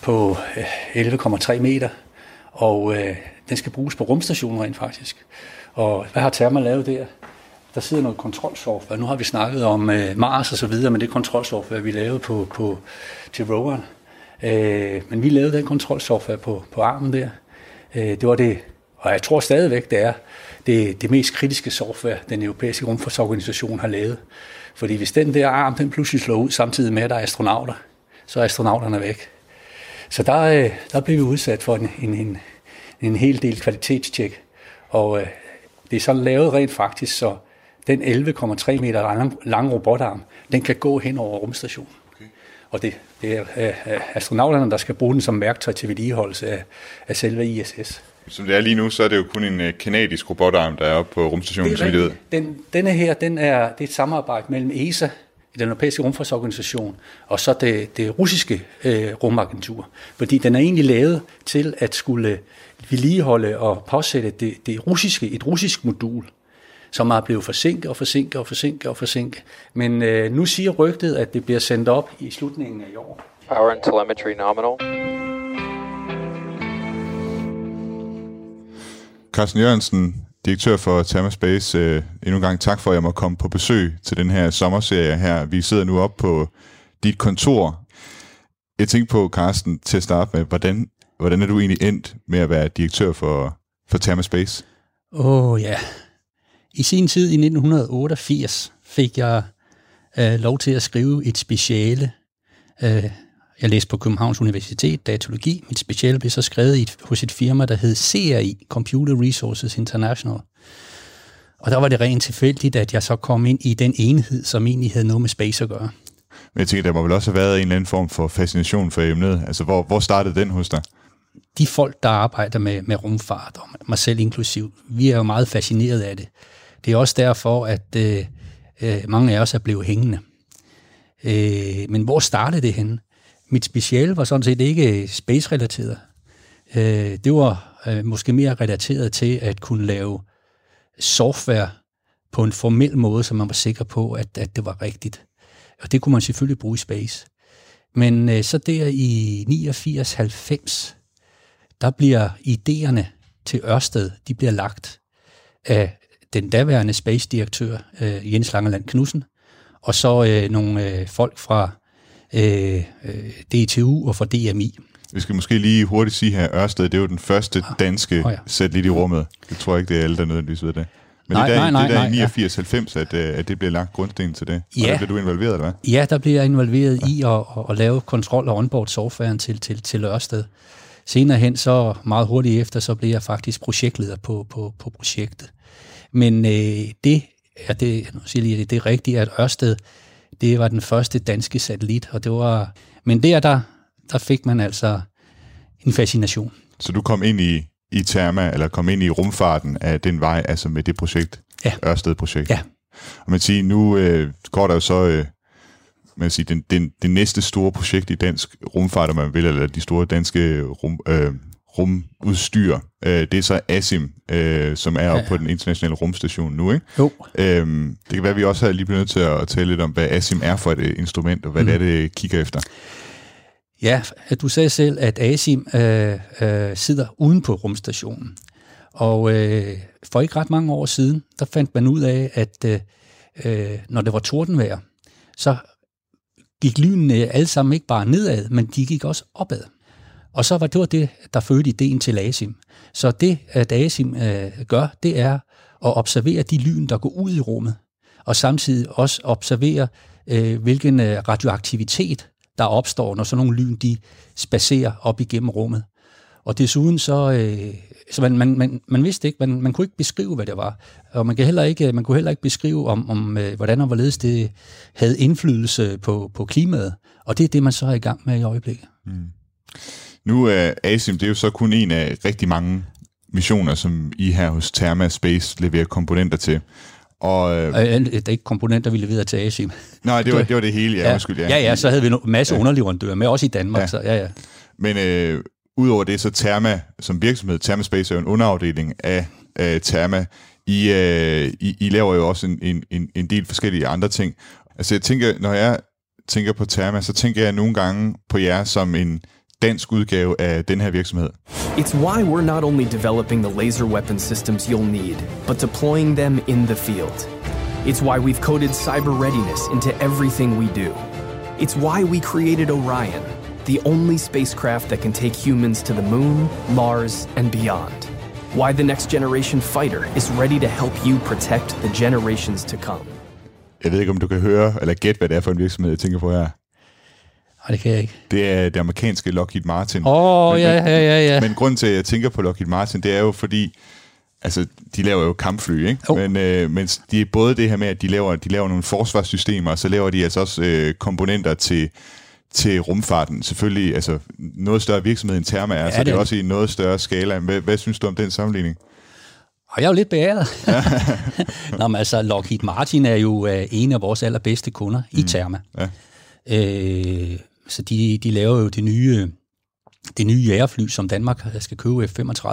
på 0.03 0.37
øh, 0.95 1.07
11,3 1.07 1.59
meter, 1.61 1.89
og 2.53 2.95
øh, 2.97 3.17
den 3.49 3.57
skal 3.57 3.73
bruges 3.73 3.95
på 3.95 4.05
rumstationen 4.05 4.63
rent 4.63 4.77
faktisk. 4.77 5.27
Og 5.75 6.07
hvad 6.13 6.23
har 6.23 6.31
Therma 6.31 6.61
lavet 6.61 6.87
der? 6.87 7.07
Der 7.77 7.83
sidder 7.83 8.03
noget 8.03 8.19
kontrolsoftware. 8.19 8.99
Nu 9.01 9.07
har 9.07 9.17
vi 9.17 9.25
snakket 9.25 9.65
om 9.65 9.91
øh, 9.91 10.19
Mars 10.19 10.53
og 10.53 10.59
så 10.59 10.67
videre, 10.67 10.91
men 10.91 11.01
det 11.01 11.11
kontrolsoftware, 11.11 11.83
vi 11.83 11.91
lavede 11.91 12.19
på, 12.19 12.49
på, 12.55 12.79
til 13.33 13.45
roveren. 13.45 13.83
Øh, 14.43 15.03
men 15.09 15.23
vi 15.23 15.29
lavede 15.29 15.57
den 15.57 15.67
kontrolsoftware 15.67 16.39
på, 16.39 16.65
på 16.73 16.83
armen 16.83 17.13
der. 17.13 17.29
Øh, 17.95 18.03
det 18.03 18.29
var 18.29 18.35
det, 18.35 18.59
og 18.97 19.13
jeg 19.13 19.23
tror 19.23 19.41
stadigvæk, 19.41 19.91
det 19.91 19.99
er 19.99 20.13
det, 20.67 21.03
det 21.03 21.11
mest 21.11 21.35
kritiske 21.35 21.71
software, 21.71 22.19
den 22.29 22.43
europæiske 22.43 22.87
rumfartsorganisation 22.87 23.81
har 23.81 23.89
lavet. 23.89 24.19
Fordi 24.75 24.97
hvis 24.97 25.13
den 25.13 25.35
der 25.35 25.49
arm, 25.49 25.75
den 25.75 25.91
pludselig 25.91 26.21
slår 26.21 26.37
ud 26.37 26.51
samtidig 26.51 26.93
med, 26.93 27.03
at 27.03 27.11
der 27.11 27.17
er 27.17 27.23
astronauter, 27.23 27.75
så 28.27 28.41
er 28.41 28.45
astronauterne 28.45 29.01
væk. 29.01 29.29
Så 30.11 30.23
der, 30.23 30.41
øh, 30.41 30.71
der 30.93 31.01
blev 31.01 31.17
vi 31.17 31.23
udsat 31.23 31.63
for 31.63 31.77
en, 31.77 31.91
en, 32.03 32.15
en, 32.15 32.39
en 33.01 33.17
hel 33.17 33.43
del 33.43 33.61
kvalitetstjek. 33.61 34.43
Og 34.89 35.21
øh, 35.21 35.27
det 35.91 35.97
er 35.97 36.01
sådan 36.01 36.23
lavet 36.23 36.53
rent 36.53 36.71
faktisk, 36.71 37.19
så 37.19 37.37
den 37.87 38.03
11,3 38.03 38.81
meter 38.81 39.03
lange, 39.03 39.37
lange 39.45 39.73
robotarm, 39.73 40.23
den 40.53 40.63
kan 40.63 40.77
gå 40.77 40.99
hen 40.99 41.19
over 41.19 41.39
rumstationen. 41.39 41.93
Okay. 42.15 42.25
Og 42.71 42.83
det, 42.83 42.99
det 43.23 43.37
er 43.37 43.45
øh, 43.57 44.01
astronauterne, 44.15 44.71
der 44.71 44.77
skal 44.77 44.95
bruge 44.95 45.13
den 45.13 45.21
som 45.21 45.41
værktøj 45.41 45.75
til 45.75 45.89
vedligeholdelse 45.89 46.49
af, 46.49 46.65
af 47.09 47.17
selve 47.17 47.47
ISS. 47.47 48.03
Som 48.29 48.47
det 48.47 48.57
er 48.57 48.61
lige 48.61 48.75
nu, 48.75 48.91
så 48.91 49.03
er 49.03 49.09
det 49.09 49.17
jo 49.17 49.25
kun 49.35 49.45
en 49.45 49.61
øh, 49.61 49.79
kanadisk 49.79 50.31
robotarm, 50.31 50.77
der 50.77 50.85
er 50.85 50.95
oppe 50.95 51.15
på 51.15 51.29
rumstationen, 51.29 51.77
som 51.77 51.93
vi 51.93 51.97
ved. 51.97 52.11
Den, 52.33 52.59
denne 52.73 52.93
her, 52.93 53.15
den 53.15 53.39
er, 53.39 53.63
det 53.73 53.81
er 53.81 53.85
et 53.85 53.93
samarbejde 53.93 54.47
mellem 54.49 54.71
ESA, 54.75 55.09
den 55.59 55.69
europæiske 55.69 56.03
rumfartsorganisation, 56.03 56.97
og 57.27 57.41
så 57.41 57.55
det, 57.61 57.97
det 57.97 58.19
russiske 58.19 58.65
øh, 58.85 59.15
rumagentur. 59.15 59.89
Fordi 60.17 60.39
den 60.39 60.55
er 60.55 60.61
egentlig 60.61 60.85
lavet 60.85 61.21
til 61.45 61.75
at 61.79 61.95
skulle 61.95 62.39
vedligeholde 62.91 63.59
og 63.59 63.85
påsætte 63.89 64.31
det, 64.31 64.67
det 64.67 64.87
russiske, 64.87 65.29
et 65.29 65.47
russisk 65.47 65.85
modul, 65.85 66.25
som 66.91 67.11
er 67.11 67.21
blevet 67.21 67.45
forsinket 67.45 67.91
og 67.91 67.97
forsinket 67.97 68.41
og 68.41 68.47
forsinket 68.47 68.91
og 68.91 68.97
forsinket. 68.97 69.43
Men 69.75 70.03
øh, 70.03 70.33
nu 70.33 70.47
siger 70.47 70.71
rygtet, 70.71 71.15
at 71.15 71.35
det 71.35 71.45
bliver 71.45 71.61
sendt 71.61 71.89
op 71.89 72.11
i 72.19 72.31
slutningen 72.31 72.81
af 72.81 72.87
i 72.93 72.97
år. 72.97 73.21
Power 73.49 73.71
and 73.71 73.81
telemetry 73.83 74.31
nominal. 74.39 74.97
Carsten 79.33 79.61
Jørgensen, 79.61 80.27
direktør 80.45 80.77
for 80.77 81.03
Thermaspace, 81.03 81.79
øh, 81.79 82.03
endnu 82.23 82.37
en 82.37 82.43
gang 82.43 82.61
tak 82.61 82.81
for, 82.81 82.91
at 82.91 82.95
jeg 82.95 83.03
må 83.03 83.11
komme 83.11 83.37
på 83.37 83.49
besøg 83.49 83.93
til 84.03 84.17
den 84.17 84.31
her 84.31 84.51
sommerserie 84.51 85.17
her. 85.17 85.45
Vi 85.45 85.63
sidder 85.63 85.85
nu 85.85 86.01
oppe 86.01 86.23
på 86.23 86.49
dit 87.03 87.19
kontor. 87.19 87.81
Jeg 88.79 88.89
tænkte 88.89 89.13
på, 89.13 89.31
Carsten, 89.33 89.79
til 89.79 89.97
at 89.97 90.03
starte 90.03 90.31
med, 90.35 90.45
hvordan, 90.45 90.87
hvordan 91.19 91.43
er 91.43 91.47
du 91.47 91.59
egentlig 91.61 91.89
endt 91.89 92.17
med 92.29 92.39
at 92.39 92.51
være 92.51 92.69
direktør 92.69 93.13
for, 93.13 93.59
for 93.89 93.99
Thermaspace? 93.99 94.65
Åh 95.13 95.51
oh, 95.51 95.63
ja. 95.63 95.77
I 96.79 96.83
sin 96.83 97.09
tid 97.09 97.31
i 97.31 97.35
1988 97.35 98.73
fik 98.85 99.19
jeg 99.19 99.43
øh, 100.19 100.41
lov 100.41 100.59
til 100.59 100.71
at 100.71 100.83
skrive 100.83 101.25
et 101.25 101.39
speciale 101.39 102.13
øh, 102.83 103.05
jeg 103.63 103.71
læste 103.71 103.89
på 103.89 103.97
Københavns 103.97 104.41
Universitet 104.41 105.07
datalogi. 105.07 105.65
Mit 105.69 105.79
speciale 105.79 106.19
blev 106.19 106.31
så 106.31 106.43
skrevet 106.43 106.77
i, 106.77 106.89
hos 107.03 107.23
et 107.23 107.33
firma, 107.33 107.65
der 107.65 107.75
hed 107.75 107.97
CRI, 107.97 108.67
Computer 108.69 109.23
Resources 109.23 109.79
International. 109.79 110.39
Og 111.59 111.71
der 111.71 111.77
var 111.77 111.89
det 111.89 112.01
rent 112.01 112.23
tilfældigt, 112.23 112.77
at 112.77 112.95
jeg 112.95 113.03
så 113.03 113.17
kom 113.17 113.47
ind 113.47 113.59
i 113.61 113.75
den 113.75 113.95
enhed, 113.97 114.45
som 114.45 114.67
egentlig 114.67 114.93
havde 114.93 115.07
noget 115.07 115.21
med 115.21 115.29
space 115.29 115.65
at 115.65 115.71
gøre. 115.71 115.91
Men 116.55 116.59
jeg 116.59 116.69
tænker, 116.69 116.83
der 116.83 116.93
må 116.93 117.03
vel 117.03 117.13
også 117.13 117.31
have 117.31 117.41
været 117.41 117.57
en 117.57 117.63
eller 117.63 117.77
anden 117.77 117.87
form 117.87 118.09
for 118.09 118.29
fascination 118.29 118.91
for 118.91 119.03
emnet. 119.03 119.43
Altså, 119.47 119.65
hvor, 119.65 119.83
hvor 119.83 120.01
startede 120.01 120.35
den 120.35 120.51
hos 120.51 120.69
dig? 120.69 120.83
De 121.59 121.67
folk, 121.67 122.03
der 122.03 122.09
arbejder 122.09 122.59
med, 122.59 122.83
med 122.83 123.05
rumfart, 123.05 123.57
og 123.57 123.69
mig 123.89 123.99
selv 123.99 124.21
inklusiv, 124.21 124.73
vi 124.89 125.11
er 125.11 125.17
jo 125.17 125.23
meget 125.23 125.49
fascineret 125.49 126.01
af 126.01 126.17
det. 126.17 126.29
Det 126.85 126.93
er 126.93 126.97
også 126.97 127.15
derfor, 127.17 127.67
at 127.67 127.97
øh, 127.97 128.27
øh, 128.81 129.05
mange 129.09 129.37
af 129.37 129.41
os 129.41 129.55
er 129.55 129.59
blevet 129.59 129.87
hængende. 129.87 130.19
Øh, 131.25 131.91
men 131.91 132.03
hvor 132.03 132.19
startede 132.19 132.63
det 132.63 132.73
henne? 132.73 132.99
Mit 133.51 133.65
speciale 133.65 134.17
var 134.17 134.25
sådan 134.25 134.43
set 134.43 134.61
ikke 134.61 135.09
space-relateret. 135.09 135.99
Øh, 136.77 137.19
det 137.25 137.35
var 137.35 137.83
øh, 137.87 138.05
måske 138.05 138.33
mere 138.33 138.55
relateret 138.55 139.13
til 139.13 139.39
at 139.43 139.61
kunne 139.61 139.87
lave 139.87 140.21
software 140.99 141.71
på 142.33 142.43
en 142.43 142.53
formel 142.53 142.99
måde, 142.99 143.25
så 143.25 143.35
man 143.35 143.49
var 143.49 143.55
sikker 143.55 143.85
på, 143.85 144.13
at, 144.13 144.39
at 144.39 144.57
det 144.57 144.65
var 144.65 144.83
rigtigt. 144.83 145.27
Og 145.83 145.93
det 145.93 146.01
kunne 146.01 146.13
man 146.13 146.21
selvfølgelig 146.21 146.59
bruge 146.59 146.75
i 146.75 146.79
space. 146.79 147.27
Men 147.95 148.29
øh, 148.29 148.43
så 148.43 148.59
der 148.59 148.87
i 148.87 149.45
89-90, 149.49 150.95
der 151.81 151.91
bliver 151.91 152.29
idéerne 152.29 153.05
til 153.45 153.61
Ørsted, 153.65 154.11
de 154.29 154.35
bliver 154.35 154.53
lagt 154.53 155.01
af 155.65 155.99
den 156.41 156.51
daværende 156.51 156.93
space-direktør 156.93 157.79
øh, 158.01 158.33
Jens 158.35 158.53
Langeland 158.53 158.85
Knudsen, 158.85 159.25
og 159.83 159.95
så 159.95 160.25
øh, 160.25 160.51
nogle 160.51 160.91
øh, 160.91 161.09
folk 161.09 161.39
fra 161.39 161.71
øh, 162.35 162.83
øh 163.05 163.65
DTU 163.65 164.09
og 164.09 164.17
fra 164.17 164.25
DMI. 164.25 164.79
Vi 165.13 165.21
skal 165.21 165.35
måske 165.35 165.59
lige 165.59 165.85
hurtigt 165.85 166.17
sige 166.17 166.33
her, 166.33 166.55
Ørsted, 166.55 166.85
det 166.85 166.95
er 166.95 166.99
jo 166.99 167.07
den 167.07 167.19
første 167.19 167.59
ah. 167.59 167.75
danske 167.79 168.23
oh, 168.25 168.33
ja. 168.33 168.39
satellit 168.47 168.87
i 168.87 168.91
rummet. 168.91 169.27
Det 169.49 169.59
tror 169.59 169.73
jeg 169.73 169.81
ikke, 169.81 169.95
det 169.95 170.01
er 170.01 170.05
alle, 170.05 170.17
der 170.17 170.25
nødvendigvis 170.25 170.63
ved 170.63 170.73
det. 170.73 170.87
Men 171.29 171.37
nej, 171.37 171.47
det 171.47 171.57
er 171.57 171.71
nej, 171.71 171.71
nej, 171.71 172.09
det 172.09 172.21
er 172.21 172.39
i 172.39 172.47
89-90, 172.47 172.99
at, 172.99 173.15
øh, 173.15 173.39
at 173.39 173.49
det 173.49 173.59
bliver 173.59 173.71
lagt 173.71 173.93
grundsten 173.93 174.35
til 174.35 174.47
det. 174.47 174.63
Ja. 174.77 174.83
Og 174.83 174.89
der 174.89 174.97
bliver 174.97 175.09
du 175.09 175.17
involveret, 175.17 175.53
eller 175.53 175.65
hvad? 175.65 175.93
Ja, 175.93 176.07
der 176.11 176.19
bliver 176.19 176.37
jeg 176.37 176.45
involveret 176.45 177.01
ja. 177.03 177.07
i 177.07 177.23
at, 177.23 177.45
at, 177.57 177.65
at 177.71 177.79
lave 177.79 178.01
kontrol 178.01 178.49
og 178.49 178.57
onboard 178.57 178.87
softwaren 178.87 179.39
til, 179.39 179.61
til, 179.61 179.83
til 179.83 180.05
Ørsted. 180.05 180.45
Senere 181.07 181.39
hen, 181.39 181.57
så 181.57 181.95
meget 182.05 182.27
hurtigt 182.27 182.61
efter, 182.61 182.81
så 182.81 182.95
bliver 182.95 183.15
jeg 183.15 183.23
faktisk 183.23 183.61
projektleder 183.61 184.17
på, 184.17 184.47
på, 184.51 184.75
på 184.79 184.91
projektet. 184.91 185.51
Men 186.13 186.45
øh, 186.45 186.91
det, 187.05 187.23
ja, 187.69 187.73
det, 187.73 188.15
nu 188.15 188.21
siger 188.27 188.43
lige, 188.43 188.65
det 188.65 188.77
er 188.77 188.87
rigtigt, 188.87 189.19
at 189.19 189.29
Ørsted, 189.41 189.77
det 190.41 190.59
var 190.59 190.69
den 190.69 190.81
første 190.81 191.19
danske 191.19 191.59
satellit, 191.59 192.09
og 192.13 192.25
det 192.25 192.33
var, 192.33 192.75
men 193.05 193.23
der, 193.23 193.41
der, 193.41 193.61
der 194.13 194.19
fik 194.19 194.47
man 194.47 194.61
altså 194.61 195.01
en 195.81 195.93
fascination. 195.93 196.53
Så 196.81 196.93
du 196.93 197.03
kom 197.03 197.23
ind 197.23 197.41
i, 197.41 197.63
i 197.93 198.03
Therma, 198.03 198.51
eller 198.53 198.69
kom 198.69 198.89
ind 198.89 199.03
i 199.03 199.11
rumfarten 199.11 199.79
af 199.81 200.01
den 200.01 200.21
vej, 200.21 200.43
altså 200.49 200.69
med 200.69 200.83
det 200.83 200.97
projekt, 200.97 201.43
ja. 201.65 201.73
Ørsted-projekt. 201.87 202.51
Ja. 202.51 202.61
Og 203.21 203.31
man 203.31 203.41
siger, 203.41 203.63
nu 203.63 203.97
øh, 203.97 204.33
går 204.51 204.67
der 204.67 204.75
jo 204.75 204.81
så, 204.81 205.07
øh, 205.07 205.25
man 206.17 206.31
siger, 206.31 206.45
den, 206.45 206.63
den, 206.71 206.91
det 207.03 207.11
næste 207.11 207.43
store 207.43 207.73
projekt 207.73 208.11
i 208.11 208.15
dansk 208.15 208.57
rumfart, 208.75 209.11
om 209.11 209.17
man 209.17 209.35
vil, 209.35 209.47
eller 209.47 209.67
de 209.67 209.81
store 209.81 210.07
danske 210.07 210.63
rum, 210.63 211.01
øh, 211.09 211.33
rumudstyr, 211.79 212.79
øh, 213.07 213.13
det 213.13 213.35
er 213.35 213.43
så 213.43 213.61
ASIM, 213.69 214.13
øh, 214.31 214.77
som 214.77 214.97
er 214.97 215.01
ja, 215.01 215.17
ja. 215.17 215.25
på 215.29 215.37
den 215.37 215.51
internationale 215.51 215.95
rumstation 215.95 216.53
nu, 216.53 216.73
ikke? 216.73 216.87
Jo. 216.99 217.11
Øhm, 217.39 217.97
det 218.05 218.15
kan 218.15 218.23
være, 218.23 218.31
at 218.31 218.37
vi 218.37 218.45
også 218.45 218.67
har 218.67 218.73
lige 218.73 218.87
blevet 218.87 219.01
nødt 219.01 219.11
til 219.11 219.21
at 219.21 219.49
tale 219.49 219.67
lidt 219.67 219.81
om, 219.81 219.91
hvad 219.91 220.09
ASIM 220.11 220.41
er 220.43 220.57
for 220.57 220.73
et 220.73 220.79
øh, 220.79 220.95
instrument, 220.99 221.47
og 221.47 221.53
hvad 221.53 221.63
mm. 221.63 221.67
det 221.67 221.75
er, 221.75 221.79
det 221.79 222.15
kigger 222.15 222.41
efter. 222.41 222.61
Ja, 223.83 224.03
du 224.41 224.49
sagde 224.49 224.71
selv, 224.71 224.99
at 225.01 225.19
ASIM 225.19 225.67
øh, 225.75 226.19
øh, 226.41 226.77
sidder 226.77 227.07
uden 227.19 227.43
på 227.43 227.55
rumstationen. 227.55 228.37
Og 228.95 229.35
øh, 229.35 229.79
for 230.13 230.21
ikke 230.21 230.37
ret 230.37 230.51
mange 230.51 230.73
år 230.73 230.87
siden, 230.87 231.23
der 231.39 231.45
fandt 231.45 231.75
man 231.75 231.87
ud 231.87 232.01
af, 232.01 232.31
at 232.35 232.65
øh, 232.65 232.81
øh 233.45 233.79
når 233.89 234.01
det 234.01 234.13
var 234.13 234.19
tordenvejr, 234.19 234.79
så 235.37 235.57
gik 236.63 236.79
lynene 236.79 237.15
alle 237.15 237.47
sammen 237.47 237.73
ikke 237.73 237.87
bare 237.87 238.07
nedad, 238.07 238.49
men 238.49 238.67
de 238.67 238.87
gik 238.87 239.05
også 239.05 239.25
opad. 239.35 239.63
Og 240.37 240.45
så 240.45 240.59
var 240.59 240.67
det 240.67 240.79
var 240.79 240.87
det, 240.87 241.09
der 241.35 241.41
fødte 241.41 241.71
ideen 241.71 241.99
til 241.99 242.19
ASIM. 242.19 242.55
Så 242.95 243.11
det, 243.11 243.31
øh, 243.31 243.61
at 243.61 243.73
ASIM 243.73 244.17
øh, 244.17 244.53
gør, 244.69 244.97
det 245.03 245.19
er 245.19 245.35
at 245.85 245.97
observere 245.97 246.43
de 246.43 246.59
lyn, 246.59 246.87
der 246.87 246.99
går 246.99 247.09
ud 247.09 247.35
i 247.35 247.41
rummet, 247.41 247.75
og 248.25 248.37
samtidig 248.37 248.99
også 248.99 249.21
observere, 249.25 249.89
øh, 250.27 250.63
hvilken 250.63 251.01
øh, 251.01 251.23
radioaktivitet, 251.29 252.29
der 252.59 252.65
opstår, 252.65 253.15
når 253.15 253.25
sådan 253.25 253.47
nogle 253.47 253.63
lyn, 253.63 253.77
de 253.77 253.97
spacerer 254.37 254.93
op 255.03 255.21
igennem 255.21 255.51
rummet. 255.51 255.85
Og 256.45 256.59
desuden 256.59 256.99
så, 256.99 257.31
øh, 257.31 257.75
så 258.13 258.23
man, 258.23 258.39
man, 258.39 258.59
man, 258.59 258.81
man 258.89 259.05
vidste 259.05 259.29
ikke, 259.29 259.37
man, 259.41 259.61
man 259.61 259.73
kunne 259.73 259.85
ikke 259.85 259.97
beskrive, 259.97 260.35
hvad 260.35 260.47
det 260.47 260.57
var. 260.57 260.81
Og 261.13 261.27
man, 261.27 261.37
kan 261.37 261.45
heller 261.45 261.63
ikke, 261.63 261.89
øh, 261.89 261.95
man 261.95 262.05
kunne 262.05 262.17
heller 262.17 262.31
ikke 262.31 262.43
beskrive, 262.43 262.89
om, 262.89 263.11
om 263.11 263.39
øh, 263.39 263.57
hvordan 263.57 263.81
og 263.81 263.87
hvorledes 263.87 264.19
det 264.19 264.51
havde 264.95 265.19
indflydelse 265.19 265.99
på, 265.99 266.31
på 266.35 266.45
klimaet. 266.45 266.95
Og 267.25 267.39
det 267.39 267.45
er 267.45 267.49
det, 267.49 267.63
man 267.63 267.73
så 267.73 267.87
er 267.87 267.95
i 267.95 267.99
gang 267.99 268.21
med 268.25 268.39
i 268.39 268.43
øjeblikket. 268.43 268.89
Mm. 269.07 269.27
Nu 270.27 270.45
er 270.45 270.73
ASIM, 270.85 271.19
det 271.19 271.23
er 271.27 271.29
jo 271.29 271.35
så 271.35 271.51
kun 271.51 271.73
en 271.73 271.91
af 271.91 272.17
rigtig 272.25 272.49
mange 272.49 272.85
missioner, 273.33 273.75
som 273.75 274.13
I 274.19 274.33
her 274.33 274.51
hos 274.51 274.73
Therma 274.73 275.09
Space 275.09 275.63
leverer 275.63 275.85
komponenter 275.85 276.39
til. 276.39 276.61
Og, 277.21 277.57
øh, 277.57 277.75
det 277.75 278.29
er 278.29 278.33
ikke 278.33 278.45
komponenter, 278.45 278.91
vi 278.91 278.99
leverede 278.99 279.25
til 279.25 279.37
ASIM. 279.37 279.71
Nej, 280.05 280.23
det 280.23 280.35
var 280.35 280.43
det, 280.49 280.55
var 280.55 280.61
det 280.61 280.73
hele, 280.73 280.99
ja, 280.99 281.07
ja, 281.07 281.13
undskyld. 281.13 281.39
Ja. 281.39 281.49
ja, 281.49 281.59
ja, 281.59 281.77
så 281.77 281.89
havde 281.89 282.03
vi 282.03 282.09
en 282.09 282.19
masse 282.25 282.55
ja. 282.55 282.61
underleverandører 282.61 283.15
med, 283.15 283.27
også 283.27 283.47
i 283.47 283.49
Danmark. 283.49 283.81
Ja. 283.81 283.87
Så, 283.87 284.01
ja, 284.01 284.17
ja. 284.17 284.29
Men 284.79 284.97
øh, 284.97 285.43
udover 285.77 286.05
det, 286.05 286.21
så 286.21 286.31
Therma 286.31 286.81
som 287.01 287.23
virksomhed, 287.23 287.59
Therma 287.59 287.83
Space 287.83 288.15
er 288.15 288.19
jo 288.19 288.23
en 288.23 288.29
underafdeling 288.29 288.95
af 289.05 289.27
øh, 289.59 289.81
Therma. 289.81 290.27
I, 290.67 290.91
øh, 290.93 291.53
I, 291.61 291.77
I 291.81 291.89
laver 291.89 292.15
jo 292.15 292.29
også 292.29 292.47
en, 292.47 292.83
en, 292.91 293.09
en 293.15 293.27
del 293.27 293.47
forskellige 293.47 293.87
andre 293.87 294.09
ting. 294.09 294.35
Altså 294.79 294.95
jeg 294.95 295.03
tænker, 295.03 295.33
når 295.41 295.53
jeg 295.53 295.79
tænker 296.29 296.53
på 296.53 296.65
Therma, 296.65 297.01
så 297.01 297.13
tænker 297.13 297.43
jeg 297.43 297.53
nogle 297.53 297.75
gange 297.75 298.15
på 298.29 298.39
jer 298.39 298.65
som 298.65 298.95
en 298.95 299.21
dansk 299.63 299.93
udgave 299.93 300.41
af 300.41 300.65
den 300.65 300.81
her 300.81 300.91
virksomhed. 300.91 301.31
It's 301.77 301.95
why 301.95 302.23
we're 302.23 302.49
not 302.55 302.65
only 302.65 302.85
developing 302.85 303.43
the 303.43 303.53
laser 303.63 303.87
weapon 303.87 304.19
systems 304.19 304.69
you'll 304.69 304.91
need, 305.01 305.17
but 305.47 305.61
deploying 305.61 306.17
them 306.17 306.41
in 306.47 306.67
the 306.67 306.77
field. 306.77 307.19
It's 307.87 308.03
why 308.03 308.19
we've 308.19 308.41
coded 308.41 308.71
cyber 308.71 309.15
readiness 309.25 309.63
into 309.75 309.91
everything 310.09 310.51
we 310.59 310.67
do. 310.83 310.91
It's 311.59 311.77
why 311.85 312.05
we 312.13 312.21
created 312.21 312.71
Orion, 312.71 313.23
the 313.65 313.79
only 313.85 314.19
spacecraft 314.19 314.89
that 314.91 315.01
can 315.01 315.13
take 315.13 315.35
humans 315.47 315.83
to 315.83 315.93
the 315.93 316.03
moon, 316.03 316.49
Mars, 316.75 317.29
and 317.37 317.51
beyond. 317.51 318.05
Why 318.61 318.73
the 318.73 318.85
next 318.85 319.11
generation 319.11 319.61
fighter 319.61 320.03
is 320.17 320.31
ready 320.43 320.59
to 320.59 320.69
help 320.69 320.95
you 321.07 321.19
protect 321.31 321.69
the 321.83 321.89
generations 322.03 322.65
to 322.65 322.77
come. 322.77 323.07
Jeg 323.85 323.93
ved 323.93 324.01
ikke, 324.01 324.11
om 324.13 324.19
du 324.19 324.27
kan 324.27 324.41
høre 324.41 324.73
eller 324.81 324.95
gætte, 324.95 325.19
hvad 325.19 325.29
det 325.29 325.37
er 325.37 325.41
for 325.41 325.51
en 325.51 325.59
virksomhed, 325.59 325.91
jeg 325.93 325.99
tænker 325.99 326.19
på 326.19 326.31
her. 326.31 326.49
Nej, 327.69 327.75
det 327.75 327.81
kan 327.81 327.93
jeg 327.93 328.01
ikke. 328.01 328.15
Det 328.31 328.51
er 328.51 328.69
det 328.69 328.81
amerikanske 328.81 329.31
Lockheed 329.31 329.65
Martin. 329.65 330.03
Åh, 330.07 330.53
oh, 330.53 330.61
ja, 330.61 330.73
ja, 330.73 330.99
ja, 330.99 331.27
ja. 331.27 331.41
Men 331.41 331.55
grund 331.55 331.77
til, 331.77 331.87
at 331.87 331.95
jeg 331.95 332.05
tænker 332.05 332.29
på 332.29 332.43
Lockheed 332.43 332.69
Martin, 332.69 333.01
det 333.01 333.17
er 333.17 333.21
jo 333.21 333.33
fordi, 333.33 333.75
altså, 334.43 334.67
de 334.97 335.03
laver 335.03 335.25
jo 335.25 335.33
kampfly, 335.33 335.89
ikke? 335.89 336.01
Oh. 336.09 336.19
Men, 336.19 336.37
øh, 336.37 336.71
men 336.71 336.87
de 337.11 337.21
er 337.21 337.25
både 337.33 337.55
det 337.55 337.69
her 337.69 337.77
med, 337.77 337.89
at 337.89 338.03
de 338.03 338.07
laver, 338.07 338.37
de 338.37 338.49
laver 338.49 338.69
nogle 338.69 338.83
forsvarssystemer, 338.83 339.71
og 339.71 339.79
så 339.79 339.89
laver 339.89 340.11
de 340.11 340.25
altså 340.25 340.41
også 340.41 340.63
øh, 340.63 340.95
komponenter 340.95 341.55
til, 341.55 341.91
til 342.53 342.81
rumfarten. 342.81 343.43
Selvfølgelig, 343.43 343.95
altså, 343.95 344.19
noget 344.39 344.83
større 344.83 345.05
virksomhed 345.05 345.37
end 345.37 345.45
Therma 345.45 345.75
er, 345.75 345.85
ja, 345.85 345.91
så 345.91 346.05
det 346.05 346.15
er 346.15 346.19
også 346.19 346.35
i 346.35 346.41
en 346.41 346.45
noget 346.45 346.71
større 346.71 346.99
skala. 346.99 347.39
Hvad, 347.39 347.61
hvad 347.61 347.79
synes 347.79 347.99
du 347.99 348.07
om 348.07 348.15
den 348.15 348.31
sammenligning? 348.31 348.77
Og 349.69 349.83
jeg 349.83 349.85
er 349.85 349.91
jo 349.91 349.95
lidt 349.95 350.09
beæret. 350.09 350.47
Nå, 351.79 351.89
men 351.89 351.97
altså, 351.97 352.23
Lockheed 352.23 352.61
Martin 352.63 353.07
er 353.07 353.17
jo 353.17 353.33
uh, 353.33 353.63
en 353.71 353.93
af 353.93 354.01
vores 354.01 354.23
allerbedste 354.23 354.71
kunder 354.71 355.03
mm. 355.13 355.19
i 355.19 355.23
Therma. 355.23 355.59
Ja. 355.79 355.89
Øh, 356.51 357.39
så 357.69 357.83
de, 357.83 358.19
de 358.19 358.31
laver 358.31 358.59
jo 358.59 358.69
det 358.69 358.85
nye, 358.85 359.29
det 360.17 360.27
nye 360.27 360.41
jægerfly, 360.41 360.87
som 360.87 361.09
Danmark 361.09 361.47
skal 361.61 361.77
købe 361.77 362.05
F-35. 362.05 362.49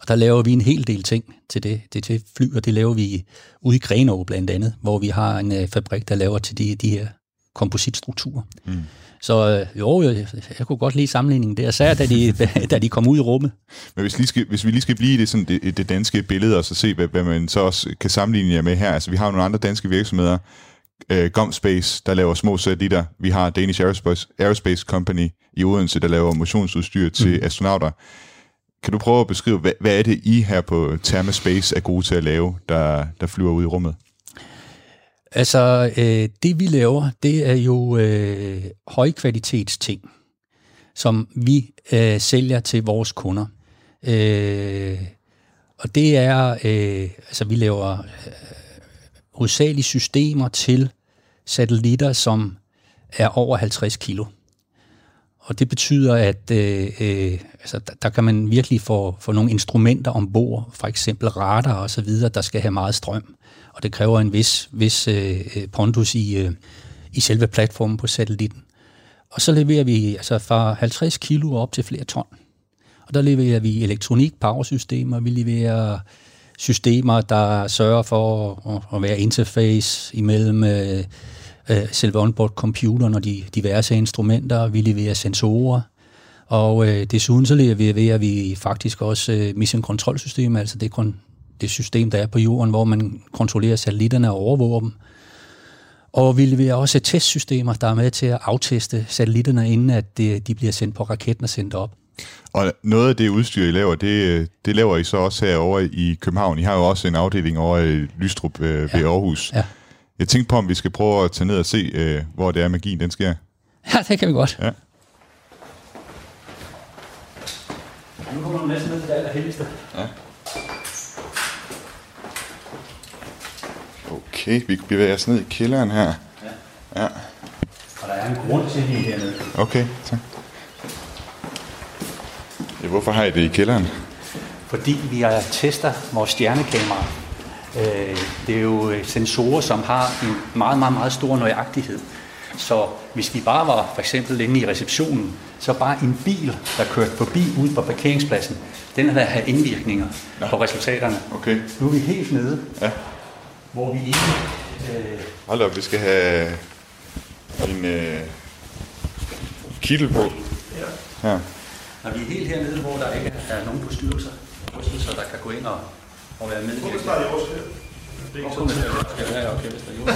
Og 0.00 0.08
der 0.08 0.14
laver 0.14 0.42
vi 0.42 0.52
en 0.52 0.60
hel 0.60 0.86
del 0.86 1.02
ting 1.02 1.34
til 1.50 1.62
det, 1.62 1.80
det 1.92 2.04
til 2.04 2.22
fly, 2.36 2.54
og 2.54 2.64
det 2.64 2.74
laver 2.74 2.94
vi 2.94 3.24
ude 3.62 3.76
i 3.76 3.78
Grenaa 3.78 4.22
blandt 4.26 4.50
andet, 4.50 4.74
hvor 4.80 4.98
vi 4.98 5.08
har 5.08 5.38
en 5.38 5.52
uh, 5.52 5.68
fabrik, 5.68 6.08
der 6.08 6.14
laver 6.14 6.38
til 6.38 6.58
de, 6.58 6.74
de 6.74 6.90
her 6.90 7.06
kompositstrukturer. 7.54 8.42
Mm. 8.64 8.82
Så 9.24 9.48
øh, 9.48 9.78
jo, 9.80 10.02
jeg, 10.02 10.26
jeg 10.58 10.66
kunne 10.66 10.78
godt 10.78 10.94
lide 10.94 11.06
sammenligningen 11.06 11.56
der, 11.56 11.70
særligt 11.70 11.98
da 11.98 12.14
de, 12.14 12.66
da 12.70 12.78
de 12.78 12.88
kom 12.88 13.08
ud 13.08 13.16
i 13.16 13.20
rummet. 13.20 13.50
Men 13.96 14.02
hvis, 14.02 14.18
lige 14.18 14.26
skal, 14.26 14.46
hvis 14.48 14.64
vi 14.64 14.70
lige 14.70 14.80
skal 14.80 14.96
blive 14.96 15.14
i 15.14 15.16
det, 15.16 15.28
sådan 15.28 15.44
det, 15.44 15.76
det 15.76 15.88
danske 15.88 16.22
billede, 16.22 16.58
og 16.58 16.64
så 16.64 16.74
se, 16.74 16.94
hvad, 16.94 17.08
hvad 17.08 17.24
man 17.24 17.48
så 17.48 17.60
også 17.60 17.94
kan 18.00 18.10
sammenligne 18.10 18.54
jer 18.54 18.62
med 18.62 18.76
her. 18.76 18.92
Altså, 18.92 19.10
vi 19.10 19.16
har 19.16 19.26
jo 19.26 19.30
nogle 19.30 19.44
andre 19.44 19.58
danske 19.58 19.88
virksomheder, 19.88 20.38
øh, 21.10 21.30
Gomspace, 21.30 22.02
der 22.06 22.14
laver 22.14 22.34
små 22.34 22.56
satellitter. 22.56 23.04
Vi 23.18 23.30
har 23.30 23.50
Danish 23.50 23.80
Aerospace, 23.80 24.28
Aerospace 24.38 24.84
Company 24.88 25.28
i 25.52 25.64
Odense, 25.64 26.00
der 26.00 26.08
laver 26.08 26.34
motionsudstyr 26.34 27.08
til 27.08 27.38
mm. 27.38 27.46
astronauter. 27.46 27.90
Kan 28.82 28.92
du 28.92 28.98
prøve 28.98 29.20
at 29.20 29.26
beskrive, 29.26 29.58
hvad, 29.58 29.72
hvad 29.80 29.98
er 29.98 30.02
det, 30.02 30.20
I 30.22 30.42
her 30.42 30.60
på 30.60 30.96
Therma 31.04 31.32
Space 31.32 31.76
er 31.76 31.80
gode 31.80 32.06
til 32.06 32.14
at 32.14 32.24
lave, 32.24 32.54
der, 32.68 33.06
der 33.20 33.26
flyver 33.26 33.52
ud 33.52 33.62
i 33.62 33.66
rummet? 33.66 33.94
Altså, 35.32 35.92
øh, 35.96 36.28
det 36.42 36.60
vi 36.60 36.66
laver, 36.66 37.10
det 37.22 37.48
er 37.48 37.54
jo 37.54 37.96
øh, 37.96 38.64
højkvalitets 38.88 39.78
ting. 39.78 40.00
som 40.94 41.28
vi 41.36 41.70
øh, 41.92 42.20
sælger 42.20 42.60
til 42.60 42.84
vores 42.84 43.12
kunder. 43.12 43.46
Øh, 44.06 44.98
og 45.78 45.94
det 45.94 46.16
er, 46.16 46.50
øh, 46.64 47.10
altså 47.28 47.44
vi 47.44 47.54
laver 47.54 47.98
øh, 47.98 48.32
hovedsageligt 49.34 49.86
systemer 49.86 50.48
til 50.48 50.90
satellitter, 51.46 52.12
som 52.12 52.56
er 53.12 53.28
over 53.28 53.56
50 53.56 53.96
kilo. 53.96 54.24
Og 55.38 55.58
det 55.58 55.68
betyder, 55.68 56.14
at 56.14 56.50
øh, 56.50 56.90
øh, 57.00 57.40
altså, 57.60 57.78
der, 57.78 57.92
der 58.02 58.08
kan 58.08 58.24
man 58.24 58.50
virkelig 58.50 58.80
få, 58.80 59.16
få 59.20 59.32
nogle 59.32 59.50
instrumenter 59.50 60.10
ombord, 60.10 60.70
for 60.72 60.86
eksempel 60.86 61.28
radar 61.28 61.74
og 61.74 61.90
så 61.90 62.00
videre, 62.02 62.28
der 62.28 62.40
skal 62.40 62.60
have 62.60 62.72
meget 62.72 62.94
strøm. 62.94 63.34
Og 63.74 63.82
det 63.82 63.92
kræver 63.92 64.20
en 64.20 64.32
vis, 64.32 64.68
vis 64.72 65.08
øh, 65.08 65.40
øh 65.56 65.68
pondus 65.72 66.14
i, 66.14 66.36
øh, 66.36 66.52
i 67.12 67.20
selve 67.20 67.46
platformen 67.46 67.96
på 67.96 68.06
satellitten. 68.06 68.62
Og 69.30 69.40
så 69.40 69.52
leverer 69.52 69.84
vi 69.84 70.16
altså 70.16 70.38
fra 70.38 70.72
50 70.72 71.16
kilo 71.16 71.54
op 71.54 71.72
til 71.72 71.84
flere 71.84 72.04
ton. 72.04 72.26
Og 73.06 73.14
der 73.14 73.22
leverer 73.22 73.60
vi 73.60 73.84
elektronik, 73.84 74.40
powersystemer, 74.40 75.20
vi 75.20 75.30
leverer 75.30 75.98
systemer, 76.58 77.20
der 77.20 77.68
sørger 77.68 78.02
for 78.02 78.82
at, 78.94 79.02
være 79.02 79.18
interface 79.18 80.16
imellem 80.16 80.64
øh, 80.64 81.04
øh, 81.70 81.86
selve 81.92 82.18
onboard 82.18 82.50
computeren 82.50 83.14
og 83.14 83.24
de 83.24 83.42
diverse 83.54 83.96
instrumenter. 83.96 84.68
Vi 84.68 84.80
leverer 84.80 85.14
sensorer, 85.14 85.80
og 86.46 86.88
øh, 86.88 87.04
desuden 87.04 87.46
så 87.46 87.54
leverer 87.54 88.18
vi 88.18 88.54
faktisk 88.58 89.02
også 89.02 89.32
øh, 89.32 89.56
mission 89.56 89.82
control 89.82 90.18
system, 90.18 90.56
altså 90.56 90.78
det, 90.78 90.90
kon, 90.90 91.16
det 91.60 91.70
system, 91.70 92.10
der 92.10 92.18
er 92.18 92.26
på 92.26 92.38
jorden, 92.38 92.70
hvor 92.70 92.84
man 92.84 93.22
kontrollerer 93.32 93.76
satellitterne 93.76 94.30
og 94.30 94.36
overvåger 94.36 94.80
dem. 94.80 94.92
Og 96.12 96.36
vi 96.36 96.46
leverer 96.46 96.74
også 96.74 97.00
testsystemer, 97.00 97.72
der 97.72 97.86
er 97.86 97.94
med 97.94 98.10
til 98.10 98.26
at 98.26 98.38
afteste 98.42 99.06
satellitterne, 99.08 99.70
inden 99.70 99.90
at 99.90 100.20
øh, 100.20 100.38
de 100.38 100.54
bliver 100.54 100.72
sendt 100.72 100.94
på 100.94 101.02
raketten 101.02 101.44
og 101.44 101.48
sendt 101.50 101.74
op. 101.74 101.90
Og 102.54 102.72
noget 102.82 103.08
af 103.08 103.16
det 103.16 103.28
udstyr, 103.28 103.64
I 103.64 103.70
laver, 103.70 103.94
det, 103.94 104.48
det 104.64 104.76
laver 104.76 104.96
I 104.96 105.04
så 105.04 105.16
også 105.16 105.46
herovre 105.46 105.84
i 105.84 106.14
København. 106.20 106.58
I 106.58 106.62
har 106.62 106.74
jo 106.74 106.88
også 106.88 107.08
en 107.08 107.14
afdeling 107.14 107.58
over 107.58 107.78
i 107.78 108.06
Lystrup 108.18 108.60
øh, 108.60 108.92
ved 108.94 109.00
ja. 109.00 109.08
Aarhus. 109.08 109.52
Ja. 109.52 109.64
Jeg 110.18 110.28
tænkte 110.28 110.48
på, 110.48 110.56
om 110.56 110.68
vi 110.68 110.74
skal 110.74 110.90
prøve 110.90 111.24
at 111.24 111.32
tage 111.32 111.46
ned 111.46 111.58
og 111.58 111.66
se, 111.66 111.90
øh, 111.94 112.22
hvor 112.34 112.52
det 112.52 112.62
er, 112.62 112.68
magien 112.68 113.00
den 113.00 113.10
sker. 113.10 113.34
Ja, 113.94 113.98
det 114.08 114.18
kan 114.18 114.28
vi 114.28 114.32
godt. 114.32 114.58
Ja. 114.62 114.70
Nu 118.34 118.40
kommer 118.42 118.58
du 118.58 118.66
næsten 118.66 118.90
ned 118.90 119.00
til 119.00 119.08
det 119.08 119.14
allerhelligste. 119.14 119.66
Ja. 119.98 120.06
Okay, 124.10 124.62
vi 124.66 124.80
bevæger 124.88 125.14
os 125.14 125.28
ned 125.28 125.40
i 125.40 125.44
kælderen 125.50 125.90
her. 125.90 126.12
Ja. 126.94 127.02
ja. 127.02 127.06
Og 128.02 128.08
der 128.08 128.14
er 128.14 128.30
en 128.30 128.36
grund 128.48 128.70
til, 128.70 128.80
at 128.80 128.88
vi 128.88 128.94
er 128.94 128.98
hernede. 128.98 129.34
Okay, 129.58 129.86
tak. 130.04 130.18
Ja, 132.84 132.88
hvorfor 132.88 133.12
har 133.12 133.24
I 133.24 133.30
det 133.30 133.40
i 133.40 133.48
kælderen? 133.48 133.86
Fordi 134.66 135.00
vi 135.10 135.20
har 135.20 135.42
tester 135.50 135.92
vores 136.12 136.30
stjernekamera. 136.30 137.04
Øh, 137.78 138.16
det 138.46 138.56
er 138.56 138.60
jo 138.60 138.92
sensorer, 139.04 139.60
som 139.60 139.82
har 139.82 140.12
en 140.22 140.36
meget, 140.54 140.78
meget, 140.78 140.94
meget 140.94 141.12
stor 141.12 141.36
nøjagtighed. 141.36 141.98
Så 142.56 142.86
hvis 143.14 143.34
vi 143.34 143.40
bare 143.40 143.66
var 143.66 143.90
for 143.94 144.00
eksempel 144.00 144.40
inde 144.40 144.60
i 144.60 144.66
receptionen, 144.66 145.32
så 145.58 145.72
bare 145.72 145.96
en 146.02 146.20
bil, 146.24 146.56
der 146.78 146.84
kørte 146.84 147.10
forbi 147.10 147.44
ud 147.58 147.74
på 147.74 147.82
parkeringspladsen, 147.82 148.58
den 148.96 149.08
havde 149.08 149.26
have 149.26 149.48
indvirkninger 149.48 150.06
ja. 150.40 150.48
på 150.48 150.62
resultaterne. 150.62 151.16
Okay. 151.34 151.60
Nu 151.80 151.86
er 151.86 151.90
vi 151.90 151.98
helt 151.98 152.32
nede, 152.32 152.60
ja. 152.80 152.90
hvor 153.72 153.92
vi 153.92 153.98
ikke... 153.98 154.18
Øh... 154.98 155.20
Hold 155.46 155.62
op, 155.62 155.76
vi 155.76 155.82
skal 155.82 155.98
have 155.98 156.48
en 157.68 157.84
øh, 157.84 158.20
kittel 159.80 160.08
på. 160.12 160.32
Ja. 161.22 161.30
ja. 161.30 161.38
Når 162.04 162.10
vi 162.10 162.20
er 162.20 162.24
helt 162.24 162.48
hernede, 162.48 162.80
hvor 162.80 162.96
der 162.96 163.12
ikke 163.12 163.32
er 163.50 163.64
nogen 163.64 163.80
bestyrelser, 163.88 164.30
så 164.98 165.12
der 165.16 165.22
kan 165.30 165.38
gå 165.42 165.50
ind 165.50 165.66
og, 165.66 165.78
og 166.40 166.50
være 166.50 166.62
med. 166.62 166.80
Hvorfor 166.80 166.98
starter 166.98 167.24
I? 167.24 167.74
Det 168.34 168.44
okay, 168.46 169.70
hvis 169.70 169.82
der 169.82 170.12
er 170.12 170.14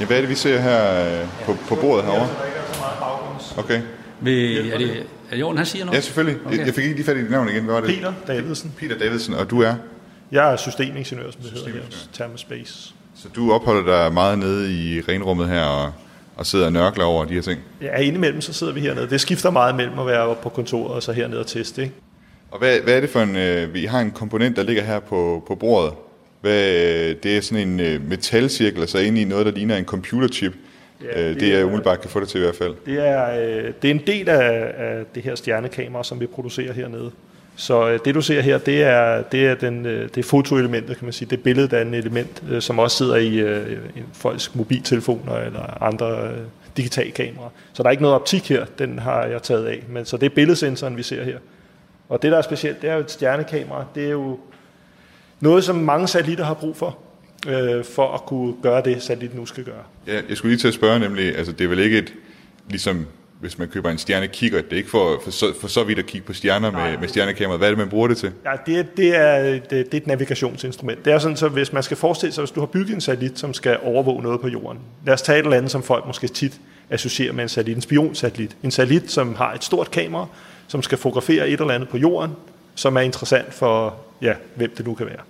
Ja, 0.00 0.04
hvad 0.06 0.16
er 0.16 0.20
det, 0.20 0.30
vi 0.30 0.34
ser 0.34 0.60
her 0.60 1.20
øh, 1.22 1.28
på, 1.46 1.56
på 1.68 1.74
bordet 1.74 2.04
herovre? 2.04 2.28
Okay. 3.56 3.82
Vil, 4.20 4.70
er, 4.72 4.78
det, 4.78 5.06
er 5.30 5.36
Jorden, 5.36 5.56
han 5.56 5.66
siger 5.66 5.84
noget? 5.84 5.96
Ja, 5.96 6.00
selvfølgelig. 6.00 6.40
Okay. 6.46 6.58
Jeg, 6.58 6.66
jeg 6.66 6.74
fik 6.74 6.84
ikke 6.84 6.96
lige 6.96 7.06
fat 7.06 7.16
i 7.16 7.20
dit 7.20 7.30
navn 7.30 7.48
igen. 7.48 7.64
Hvad 7.64 7.74
var 7.74 7.80
det? 7.80 7.94
Peter 7.94 8.12
Davidsen. 8.26 8.72
Peter 8.78 8.98
Davidsen, 8.98 9.34
og 9.34 9.50
du 9.50 9.62
er? 9.62 9.74
Jeg 10.32 10.52
er 10.52 10.56
systemingeniør, 10.56 11.30
som 11.30 11.40
det 11.42 11.50
hedder 11.50 11.68
her 11.68 11.80
Thermospace. 12.12 12.94
Så 13.16 13.28
du 13.36 13.52
opholder 13.52 14.02
dig 14.02 14.12
meget 14.12 14.38
nede 14.38 14.74
i 14.74 15.00
renrummet 15.00 15.48
her 15.48 15.64
og, 15.64 15.92
og 16.36 16.46
sidder 16.46 16.66
og 16.66 16.72
nørkler 16.72 17.04
over 17.04 17.24
de 17.24 17.34
her 17.34 17.42
ting? 17.42 17.60
Ja, 17.82 17.96
indimellem 17.96 18.40
så 18.40 18.52
sidder 18.52 18.72
vi 18.72 18.80
hernede. 18.80 19.10
Det 19.10 19.20
skifter 19.20 19.50
meget 19.50 19.74
mellem 19.74 19.98
at 19.98 20.06
være 20.06 20.20
oppe 20.20 20.42
på 20.42 20.48
kontoret 20.48 20.94
og 20.94 21.02
så 21.02 21.12
hernede 21.12 21.40
og 21.40 21.46
teste. 21.46 21.82
Ikke? 21.82 21.94
Og 22.50 22.58
hvad, 22.58 22.80
hvad 22.80 22.96
er 22.96 23.00
det 23.00 23.10
for 23.10 23.20
en... 23.20 23.36
Øh, 23.36 23.74
vi 23.74 23.84
har 23.84 24.00
en 24.00 24.10
komponent, 24.10 24.56
der 24.56 24.62
ligger 24.62 24.82
her 24.82 25.00
på, 25.00 25.44
på 25.46 25.54
bordet. 25.54 25.92
Hvad, 26.40 27.14
det 27.14 27.36
er 27.36 27.40
sådan 27.40 27.68
en 27.68 27.80
øh, 27.80 28.08
metalcirkel, 28.08 28.88
så 28.88 28.98
inde 28.98 29.20
i 29.20 29.24
noget, 29.24 29.46
der 29.46 29.52
ligner 29.52 29.76
en 29.76 29.84
computerchip. 29.84 30.52
Ja, 31.04 31.22
øh, 31.22 31.28
det, 31.28 31.40
det 31.40 31.54
er 31.54 31.64
umiddelbart 31.64 32.00
kan 32.00 32.10
få 32.10 32.20
det 32.20 32.28
til 32.28 32.38
i 32.38 32.44
hvert 32.44 32.56
fald. 32.56 32.74
Det 32.86 33.08
er, 33.08 33.40
øh, 33.40 33.72
det 33.82 33.90
er 33.90 33.94
en 33.94 34.02
del 34.06 34.28
af, 34.28 34.72
af 34.78 35.04
det 35.14 35.22
her 35.22 35.34
stjernekamera, 35.34 36.04
som 36.04 36.20
vi 36.20 36.26
producerer 36.26 36.72
hernede. 36.72 37.10
Så 37.56 37.88
øh, 37.88 37.98
det 38.04 38.14
du 38.14 38.20
ser 38.20 38.40
her, 38.40 38.58
det 38.58 38.82
er, 38.82 39.22
det 39.22 39.46
er, 39.46 39.54
den, 39.54 39.86
øh, 39.86 40.08
det 40.08 40.18
er 40.18 40.22
fotoelementet, 40.22 40.96
kan 40.96 41.06
man 41.06 41.12
sige. 41.12 41.36
Det 41.36 41.72
er 41.72 41.82
en 41.82 41.94
element, 41.94 42.42
øh, 42.50 42.62
som 42.62 42.78
også 42.78 42.96
sidder 42.96 43.16
i, 43.16 43.36
øh, 43.36 43.78
folks 44.12 44.54
mobiltelefoner 44.54 45.34
eller 45.36 45.82
andre 45.82 46.28
øh, 46.28 46.38
digitalkameraer. 46.76 47.50
Så 47.72 47.82
der 47.82 47.88
er 47.88 47.90
ikke 47.90 48.02
noget 48.02 48.14
optik 48.14 48.48
her, 48.48 48.64
den 48.78 48.98
har 48.98 49.24
jeg 49.24 49.42
taget 49.42 49.66
af. 49.66 49.82
Men 49.88 50.04
så 50.04 50.16
det 50.16 50.26
er 50.26 50.34
billedsensoren, 50.34 50.96
vi 50.96 51.02
ser 51.02 51.24
her. 51.24 51.38
Og 52.08 52.22
det, 52.22 52.32
der 52.32 52.38
er 52.38 52.42
specielt, 52.42 52.82
det 52.82 52.90
er 52.90 52.94
jo 52.94 53.00
et 53.00 53.10
stjernekamera. 53.10 53.84
Det 53.94 54.04
er 54.04 54.10
jo 54.10 54.38
noget, 55.40 55.64
som 55.64 55.76
mange 55.76 56.08
satellitter 56.08 56.44
har 56.44 56.54
brug 56.54 56.76
for, 56.76 56.98
øh, 57.48 57.84
for 57.84 58.12
at 58.14 58.20
kunne 58.20 58.54
gøre 58.62 58.82
det, 58.82 59.02
satellitten 59.02 59.40
nu 59.40 59.46
skal 59.46 59.64
gøre. 59.64 59.82
Ja, 60.06 60.20
jeg 60.28 60.36
skulle 60.36 60.50
lige 60.50 60.60
til 60.60 60.68
at 60.68 60.74
spørge 60.74 60.98
nemlig, 60.98 61.36
altså 61.36 61.52
det 61.52 61.64
er 61.64 61.68
vel 61.68 61.78
ikke 61.78 61.98
et, 61.98 62.14
ligesom 62.70 63.06
hvis 63.44 63.58
man 63.58 63.68
køber 63.68 63.90
en 63.90 63.98
stjernekigger, 63.98 64.62
det 64.62 64.72
er 64.72 64.76
ikke 64.76 64.90
for, 64.90 65.20
for, 65.24 65.30
så, 65.30 65.54
for 65.60 65.68
så 65.68 65.84
vidt 65.84 65.98
at 65.98 66.06
kigge 66.06 66.26
på 66.26 66.32
stjerner 66.32 66.70
Nej, 66.70 66.90
med, 66.90 66.98
med 66.98 67.08
stjernekamera. 67.08 67.56
Hvad 67.56 67.68
er 67.68 67.70
det, 67.70 67.78
man 67.78 67.88
bruger 67.88 68.08
det 68.08 68.16
til? 68.16 68.32
Ja, 68.44 68.50
det, 68.66 68.96
det, 68.96 69.16
er, 69.16 69.42
det, 69.52 69.70
det 69.70 69.94
er 69.94 69.96
et 69.96 70.06
navigationsinstrument. 70.06 71.04
Det 71.04 71.12
er 71.12 71.18
sådan, 71.18 71.36
så 71.36 71.48
hvis 71.48 71.72
man 71.72 71.82
skal 71.82 71.96
forestille 71.96 72.32
sig, 72.32 72.42
hvis 72.42 72.50
du 72.50 72.60
har 72.60 72.66
bygget 72.66 72.94
en 72.94 73.00
satellit, 73.00 73.38
som 73.38 73.54
skal 73.54 73.78
overvåge 73.82 74.22
noget 74.22 74.40
på 74.40 74.48
jorden. 74.48 74.78
Lad 75.06 75.14
os 75.14 75.22
tage 75.22 75.38
et 75.38 75.44
eller 75.44 75.56
andet, 75.56 75.70
som 75.70 75.82
folk 75.82 76.06
måske 76.06 76.28
tit 76.28 76.60
associerer 76.90 77.32
med 77.32 77.42
en 77.42 77.48
satellit, 77.48 77.76
en 77.76 77.82
spionsatellit. 77.82 78.56
En 78.62 78.70
satellit, 78.70 79.10
som 79.10 79.34
har 79.34 79.52
et 79.52 79.64
stort 79.64 79.90
kamera, 79.90 80.26
som 80.66 80.82
skal 80.82 80.98
fotografere 80.98 81.48
et 81.48 81.60
eller 81.60 81.74
andet 81.74 81.88
på 81.88 81.98
jorden, 81.98 82.30
som 82.74 82.96
er 82.96 83.00
interessant 83.00 83.54
for, 83.54 83.96
ja, 84.22 84.34
hvem 84.54 84.74
det 84.76 84.86
nu 84.86 84.94
kan 84.94 85.06
være. 85.06 85.20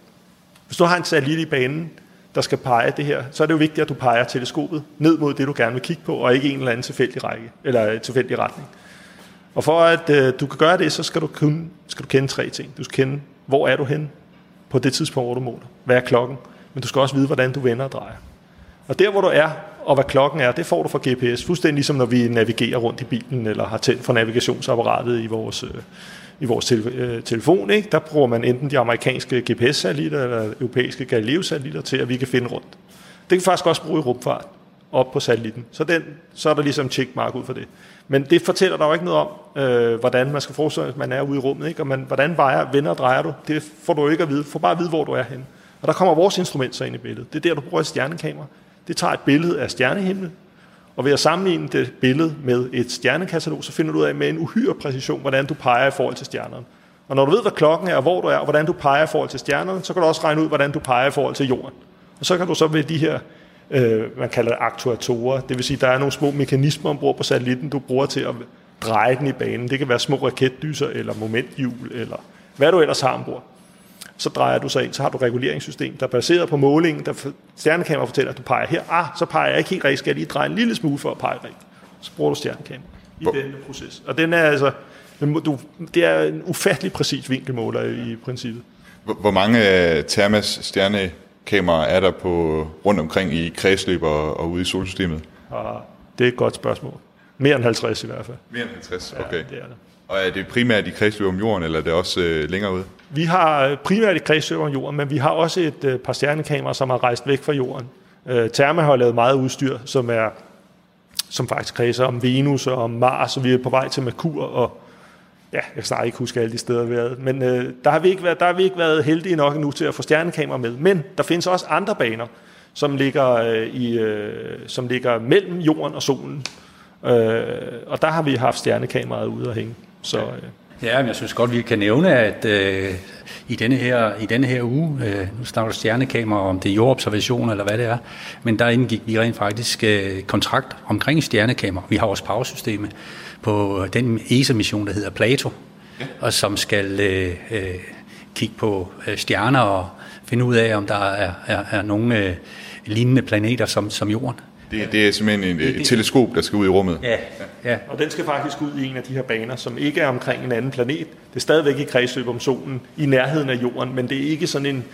Hvis 0.67 0.77
du 0.77 0.85
har 0.85 0.97
en 0.97 1.05
satellit 1.05 1.39
i 1.39 1.47
banen, 1.47 1.91
der 2.35 2.41
skal 2.41 2.59
pege 2.59 2.93
det 2.97 3.05
her, 3.05 3.25
så 3.31 3.43
er 3.43 3.47
det 3.47 3.55
jo 3.55 3.59
vigtigt, 3.59 3.83
at 3.83 3.89
du 3.89 3.95
peger 3.95 4.25
teleskopet 4.25 4.83
ned 4.99 5.19
mod 5.19 5.35
det, 5.35 5.47
du 5.47 5.55
gerne 5.57 5.73
vil 5.73 5.83
kigge 5.83 6.03
på, 6.07 6.15
og 6.15 6.35
ikke 6.35 6.49
en 6.49 6.59
eller 6.59 6.71
anden 6.71 6.83
tilfældig 6.83 7.25
række, 7.25 7.53
eller 7.65 7.91
øh, 7.91 8.01
tilfældig 8.01 8.39
retning. 8.39 8.69
Og 9.55 9.65
for 9.65 9.81
at 9.81 10.11
øh, 10.11 10.33
du 10.41 10.47
kan 10.47 10.59
gøre 10.59 10.79
det, 10.79 10.93
så 10.93 11.03
skal 11.03 11.21
du, 11.21 11.27
kun, 11.27 11.71
skal 11.87 12.03
du 12.03 12.09
kende 12.09 12.29
tre 12.29 12.51
ting. 12.51 12.77
Du 12.77 12.85
skal 12.85 13.05
kende, 13.05 13.21
hvor 13.47 13.69
er 13.69 13.77
du 13.77 13.85
hen 13.85 14.11
på 14.71 14.79
det 14.79 14.93
tidspunkt, 14.93 15.27
hvor 15.27 15.35
du 15.35 15.41
måler. 15.41 15.67
Hvad 15.85 15.97
er 15.97 16.01
klokken? 16.01 16.37
Men 16.75 16.83
du 16.83 16.89
skal 16.89 17.01
også 17.01 17.15
vide, 17.15 17.27
hvordan 17.27 17.53
du 17.53 17.61
vender 17.61 17.85
og 17.85 17.93
drejer. 17.93 18.17
Og 18.89 18.99
der, 18.99 19.11
hvor 19.11 19.21
du 19.21 19.27
er, 19.27 19.49
og 19.85 19.95
hvad 19.95 20.05
klokken 20.05 20.41
er, 20.41 20.53
det 20.53 20.67
får 20.67 20.83
du 20.83 20.89
fra 20.89 20.99
GPS. 21.09 21.45
Fuldstændig 21.45 21.75
ligesom 21.75 21.97
når 21.97 22.07
vi 22.07 22.29
navigerer 22.29 22.79
rundt 22.79 23.01
i 23.01 23.05
bilen, 23.05 23.47
eller 23.47 23.67
har 23.67 23.79
tændt 23.79 24.05
for 24.05 24.13
navigationsapparatet 24.13 25.21
i 25.21 25.27
vores, 25.27 25.63
øh, 25.63 25.71
i 26.41 26.45
vores 26.45 26.65
tel- 26.65 26.89
øh, 26.89 27.23
telefon. 27.23 27.71
Ikke? 27.71 27.89
Der 27.93 27.99
bruger 27.99 28.27
man 28.27 28.45
enten 28.45 28.71
de 28.71 28.79
amerikanske 28.79 29.41
GPS-satellitter 29.53 30.23
eller 30.23 30.53
europæiske 30.61 31.05
Galileo-satellitter 31.05 31.81
til, 31.81 31.97
at 31.97 32.09
vi 32.09 32.17
kan 32.17 32.29
finde 32.29 32.49
rundt. 32.49 32.67
Det 33.31 33.39
kan 33.39 33.41
faktisk 33.41 33.67
også 33.67 33.83
bruge 33.83 33.99
i 33.99 34.03
rumfart 34.03 34.47
op 34.93 35.13
på 35.13 35.21
satellitten. 35.21 35.65
Så, 35.71 35.85
den, 35.85 36.03
så 36.35 36.51
er 36.51 36.55
der 36.55 36.63
ligesom 36.63 36.91
checkmark 36.91 37.35
ud 37.35 37.45
for 37.45 37.53
det. 37.53 37.69
Men 38.09 38.23
det 38.31 38.43
fortæller 38.43 38.77
dig 38.77 38.85
jo 38.85 38.93
ikke 38.93 39.05
noget 39.05 39.21
om, 39.21 39.63
øh, 39.63 40.01
hvordan 40.01 40.33
man 40.33 40.41
skal 40.41 40.55
forestille 40.55 40.89
at 40.89 40.97
man 40.97 41.13
er 41.13 41.23
ude 41.23 41.37
i 41.37 41.41
rummet. 41.41 41.69
Ikke? 41.69 41.83
Og 41.83 41.87
man, 41.87 42.05
hvordan 42.07 42.37
vejer, 42.37 42.73
vender 42.73 42.91
og 42.91 42.99
drejer 42.99 43.23
du? 43.23 43.33
Det 43.49 43.63
får 43.83 43.95
du 43.95 44.09
ikke 44.09 44.23
at 44.23 44.29
vide. 44.29 44.39
Du 44.39 44.49
får 44.49 44.59
bare 44.59 44.73
at 44.73 44.79
vide, 44.79 44.89
hvor 44.89 45.05
du 45.05 45.13
er 45.13 45.23
henne. 45.23 45.45
Og 45.83 45.89
der 45.89 45.95
kommer 45.95 46.15
vores 46.15 46.39
instrument 46.39 46.75
så 46.75 46.85
ind 46.85 46.95
i 46.95 46.99
billedet. 46.99 47.33
Det 47.33 47.39
er 47.39 47.49
der, 47.55 47.55
du 47.55 47.61
bruger 47.61 47.81
et 47.81 47.87
stjernekamera. 47.87 48.47
Det 48.89 48.97
tager 48.97 49.13
et 49.13 49.21
billede 49.21 49.61
af 49.61 49.71
stjernehimlen, 49.71 50.33
og 50.97 51.05
ved 51.05 51.13
at 51.13 51.21
sammenligne 51.21 51.69
det 51.69 51.93
billede 52.01 52.35
med 52.45 52.69
et 52.73 52.91
stjernekatalog, 52.93 53.65
så 53.65 53.73
finder 53.73 53.93
du 53.93 53.99
ud 53.99 54.05
af 54.05 54.15
med 54.15 54.29
en 54.29 54.39
uhyre 54.39 54.75
præcision, 54.75 55.21
hvordan 55.21 55.47
du 55.47 55.55
peger 55.55 55.87
i 55.87 55.91
forhold 55.91 56.15
til 56.15 56.27
stjernerne. 56.27 56.65
Og 57.09 57.17
når 57.17 57.25
du 57.25 57.31
ved, 57.31 57.43
hvad 57.43 57.53
klokken 57.53 57.89
er, 57.89 57.97
og 57.97 58.03
hvor 58.03 58.21
du 58.21 58.27
er, 58.27 58.37
og 58.37 58.45
hvordan 58.45 58.67
du 58.67 58.73
peger 58.73 59.05
i 59.05 59.07
forhold 59.07 59.29
til 59.29 59.39
stjernerne, 59.39 59.83
så 59.83 59.93
kan 59.93 60.03
du 60.03 60.09
også 60.09 60.25
regne 60.25 60.43
ud, 60.43 60.49
hvordan 60.49 60.73
du 60.73 60.79
peger 60.79 61.07
i 61.07 61.11
forhold 61.11 61.35
til 61.35 61.49
jorden. 61.49 61.75
Og 62.21 62.27
så 62.27 62.39
kan 62.39 62.47
du 62.47 62.55
så 62.55 62.67
ved 62.67 62.83
de 62.83 62.99
her, 62.99 63.19
øh, 63.71 64.19
man 64.19 64.29
kalder 64.29 64.51
det 64.51 64.59
aktuatorer, 64.61 65.41
det 65.41 65.57
vil 65.57 65.65
sige, 65.65 65.77
der 65.77 65.89
er 65.89 65.99
nogle 65.99 66.13
små 66.13 66.31
mekanismer 66.31 66.91
ombord 66.91 67.17
på 67.17 67.23
satellitten, 67.23 67.69
du 67.69 67.79
bruger 67.79 68.07
til 68.07 68.21
at 68.21 68.35
dreje 68.81 69.17
den 69.17 69.27
i 69.27 69.33
banen. 69.33 69.69
Det 69.69 69.79
kan 69.79 69.89
være 69.89 69.99
små 69.99 70.17
raketdyser, 70.17 70.89
eller 70.89 71.15
momenthjul, 71.15 71.91
eller 71.93 72.17
hvad 72.57 72.73
du 72.73 72.81
ellers 72.81 73.01
har 73.01 73.13
ombord 73.13 73.54
så 74.17 74.29
drejer 74.29 74.59
du 74.59 74.69
sig 74.69 74.85
ind, 74.85 74.93
så 74.93 75.03
har 75.03 75.11
du 75.11 75.17
et 75.17 75.23
reguleringssystem, 75.23 75.97
der 75.97 76.07
er 76.07 76.11
baseret 76.11 76.49
på 76.49 76.57
målingen, 76.57 77.07
der 77.07 77.31
stjernekamera 77.57 78.07
fortæller, 78.07 78.33
at 78.33 78.39
du 78.39 78.43
peger 78.43 78.67
her, 78.67 78.83
ah, 78.91 79.07
så 79.19 79.25
peger 79.25 79.49
jeg 79.49 79.59
ikke 79.59 79.71
helt 79.71 79.85
rigtigt, 79.85 79.99
skal 79.99 80.11
jeg 80.11 80.17
lige 80.17 80.27
dreje 80.27 80.49
en 80.49 80.55
lille 80.55 80.75
smule 80.75 80.99
for 80.99 81.11
at 81.11 81.19
pege 81.19 81.35
rigtigt. 81.35 81.67
Så 82.01 82.11
bruger 82.17 82.31
du 82.31 82.39
stjernekamera. 82.39 82.89
i 83.21 83.25
den 83.25 83.55
proces. 83.67 84.03
Og 84.07 84.19
den 84.19 84.33
er 84.33 84.43
altså, 84.43 84.71
du, 85.21 85.59
det 85.95 86.05
er 86.05 86.23
en 86.23 86.43
ufattelig 86.47 86.93
præcis 86.93 87.31
vinkelmåler 87.31 87.83
i 87.83 88.17
princippet. 88.25 88.63
Hvor 89.05 89.31
mange 89.31 89.59
Thermas 90.03 90.59
stjernekameraer 90.63 91.87
er 91.87 92.01
der 92.01 92.11
på 92.11 92.67
rundt 92.85 93.01
omkring 93.01 93.35
i 93.35 93.49
kredsløb 93.49 94.03
og, 94.03 94.41
og 94.41 94.51
ude 94.51 94.63
i 94.63 94.65
solsystemet? 94.65 95.25
Ja, 95.53 95.57
det 96.19 96.25
er 96.25 96.29
et 96.29 96.37
godt 96.37 96.55
spørgsmål. 96.55 96.95
Mere 97.39 97.57
end 97.57 97.65
50 97.65 98.05
i 98.05 98.07
hvert 98.07 98.27
fald. 98.27 98.37
Mere 98.51 98.63
end 98.63 98.71
50, 98.71 99.13
okay. 99.13 99.37
Ja, 99.37 99.39
det 99.39 99.59
er 99.59 99.67
det. 99.67 99.77
Og 100.09 100.19
er 100.19 100.31
det 100.31 100.47
primært 100.47 100.87
i 100.87 100.91
kredsløb 100.91 101.29
om 101.29 101.39
jorden, 101.39 101.63
eller 101.63 101.79
er 101.79 101.83
det 101.83 101.93
også 101.93 102.21
øh, 102.21 102.51
længere 102.51 102.73
ude? 102.73 102.85
Vi 103.11 103.25
har 103.25 103.67
øh, 103.67 103.77
primært 103.77 104.17
i 104.17 104.19
kredsløb 104.19 104.59
om 104.59 104.69
jorden, 104.69 104.97
men 104.97 105.11
vi 105.11 105.17
har 105.17 105.31
også 105.31 105.61
et 105.61 105.85
øh, 105.85 105.99
par 105.99 106.13
stjernekameraer, 106.13 106.73
som 106.73 106.91
har 106.91 107.05
rejst 107.05 107.27
væk 107.27 107.43
fra 107.43 107.53
jorden. 107.53 107.87
Øh, 108.27 108.51
Therma 108.51 108.83
har 108.83 108.97
lavet 108.97 109.15
meget 109.15 109.35
udstyr, 109.35 109.79
som 109.85 110.11
er 110.11 110.31
som 111.31 111.49
faktisk 111.49 111.75
kredser 111.75 112.05
om 112.05 112.23
Venus 112.23 112.67
og 112.67 112.77
om 112.77 112.91
Mars, 112.91 113.37
og 113.37 113.45
vi 113.45 113.53
er 113.53 113.59
på 113.59 113.71
vej 113.71 113.89
til 113.89 114.03
Merkur, 114.03 114.43
og 114.45 114.81
ja, 115.53 115.57
jeg 115.57 115.75
kan 115.75 115.83
snart 115.83 116.07
ikke 116.07 116.19
huske 116.19 116.41
alle 116.41 116.53
de 116.53 116.59
steder, 116.59 116.85
vi 116.85 116.95
har 116.95 117.03
været. 117.03 117.19
Men 117.19 117.43
øh, 117.43 117.73
der, 117.85 117.91
har 117.91 117.99
vi 117.99 118.09
ikke 118.09 118.23
været, 118.23 118.41
der 118.41 118.47
har 118.47 118.53
vi 118.53 118.63
ikke 118.63 118.79
været 118.79 119.05
heldige 119.05 119.37
nok 119.37 119.55
endnu 119.55 119.71
til 119.71 119.85
at 119.85 119.95
få 119.95 120.03
stjernekamera 120.03 120.59
med. 120.59 120.71
Men 120.71 121.03
der 121.17 121.23
findes 121.23 121.47
også 121.47 121.67
andre 121.69 121.95
baner, 121.95 122.27
som 122.75 122.97
ligger, 122.97 123.31
øh, 123.31 123.67
i, 123.67 123.99
øh, 123.99 124.59
som 124.67 124.89
ligger 124.89 125.19
mellem 125.19 125.59
jorden 125.59 125.95
og 125.95 126.03
solen. 126.03 126.45
Øh, 127.05 127.43
og 127.87 128.03
der 128.03 128.09
har 128.09 128.23
vi 128.23 128.35
haft 128.35 128.59
stjernekameraet 128.59 129.27
ude 129.27 129.49
at 129.49 129.55
hænge. 129.55 129.75
Så, 130.05 130.19
øh. 130.19 130.43
Ja, 130.83 130.99
men 130.99 131.07
jeg 131.07 131.17
synes 131.17 131.35
godt, 131.35 131.53
vi 131.53 131.63
kan 131.63 131.79
nævne, 131.79 132.15
at 132.15 132.45
øh, 132.45 132.95
i, 133.49 133.57
denne 133.57 133.77
her, 133.77 134.13
i 134.21 134.27
denne 134.27 134.47
her 134.47 134.63
uge, 134.63 134.99
øh, 135.05 135.39
nu 135.39 135.45
snakker 135.45 135.73
du 135.73 135.79
stjernekamera, 135.79 136.41
om 136.41 136.61
det 136.61 136.71
er 136.71 136.75
jordobservation 136.75 137.51
eller 137.51 137.65
hvad 137.65 137.79
det 137.79 137.87
er, 137.87 137.99
men 138.43 138.59
der 138.59 138.69
indgik 138.69 139.03
vi 139.07 139.21
rent 139.21 139.37
faktisk 139.37 139.85
øh, 139.85 140.23
kontrakt 140.23 140.77
omkring 140.87 141.25
stjernekamera. 141.25 141.85
Vi 141.89 141.97
har 141.97 142.07
også 142.07 142.25
powersystemet 142.25 142.91
på 143.43 143.87
den 143.93 144.21
ESA-mission, 144.31 144.87
der 144.87 144.93
hedder 144.93 145.11
Plato, 145.11 145.53
ja. 146.01 146.07
og 146.21 146.33
som 146.33 146.57
skal 146.57 147.01
øh, 147.01 147.35
øh, 147.51 147.65
kigge 148.35 148.55
på 148.59 148.93
øh, 149.07 149.19
stjerner 149.19 149.61
og 149.61 149.89
finde 150.25 150.45
ud 150.45 150.57
af, 150.57 150.77
om 150.77 150.87
der 150.87 151.11
er, 151.11 151.33
er, 151.47 151.65
er 151.71 151.83
nogle 151.83 152.19
øh, 152.19 152.35
lignende 152.87 153.23
planeter 153.23 153.67
som, 153.67 153.91
som 153.91 154.11
Jorden. 154.11 154.41
Det, 154.71 154.93
det 154.93 155.09
er 155.09 155.13
simpelthen 155.13 155.61
et, 155.61 155.81
et 155.81 155.87
teleskop, 155.87 156.29
der 156.35 156.41
skal 156.41 156.57
ud 156.57 156.67
i 156.67 156.69
rummet. 156.69 156.99
Ja, 157.03 157.17
ja. 157.65 157.79
Og 157.89 157.99
den 157.99 158.11
skal 158.11 158.25
faktisk 158.25 158.63
ud 158.63 158.81
i 158.81 158.87
en 158.87 158.97
af 158.97 159.03
de 159.03 159.13
her 159.13 159.23
baner, 159.23 159.57
som 159.57 159.79
ikke 159.79 160.01
er 160.01 160.07
omkring 160.07 160.45
en 160.45 160.53
anden 160.53 160.71
planet. 160.71 161.07
Det 161.31 161.37
er 161.37 161.41
stadigvæk 161.41 161.79
i 161.79 161.85
kredsløb 161.85 162.29
om 162.29 162.41
solen, 162.41 162.81
i 162.97 163.07
nærheden 163.07 163.51
af 163.51 163.55
jorden, 163.63 163.95
men 163.95 164.09
det 164.09 164.27
er 164.27 164.31
ikke 164.31 164.47
sådan 164.47 164.67
en 164.67 164.85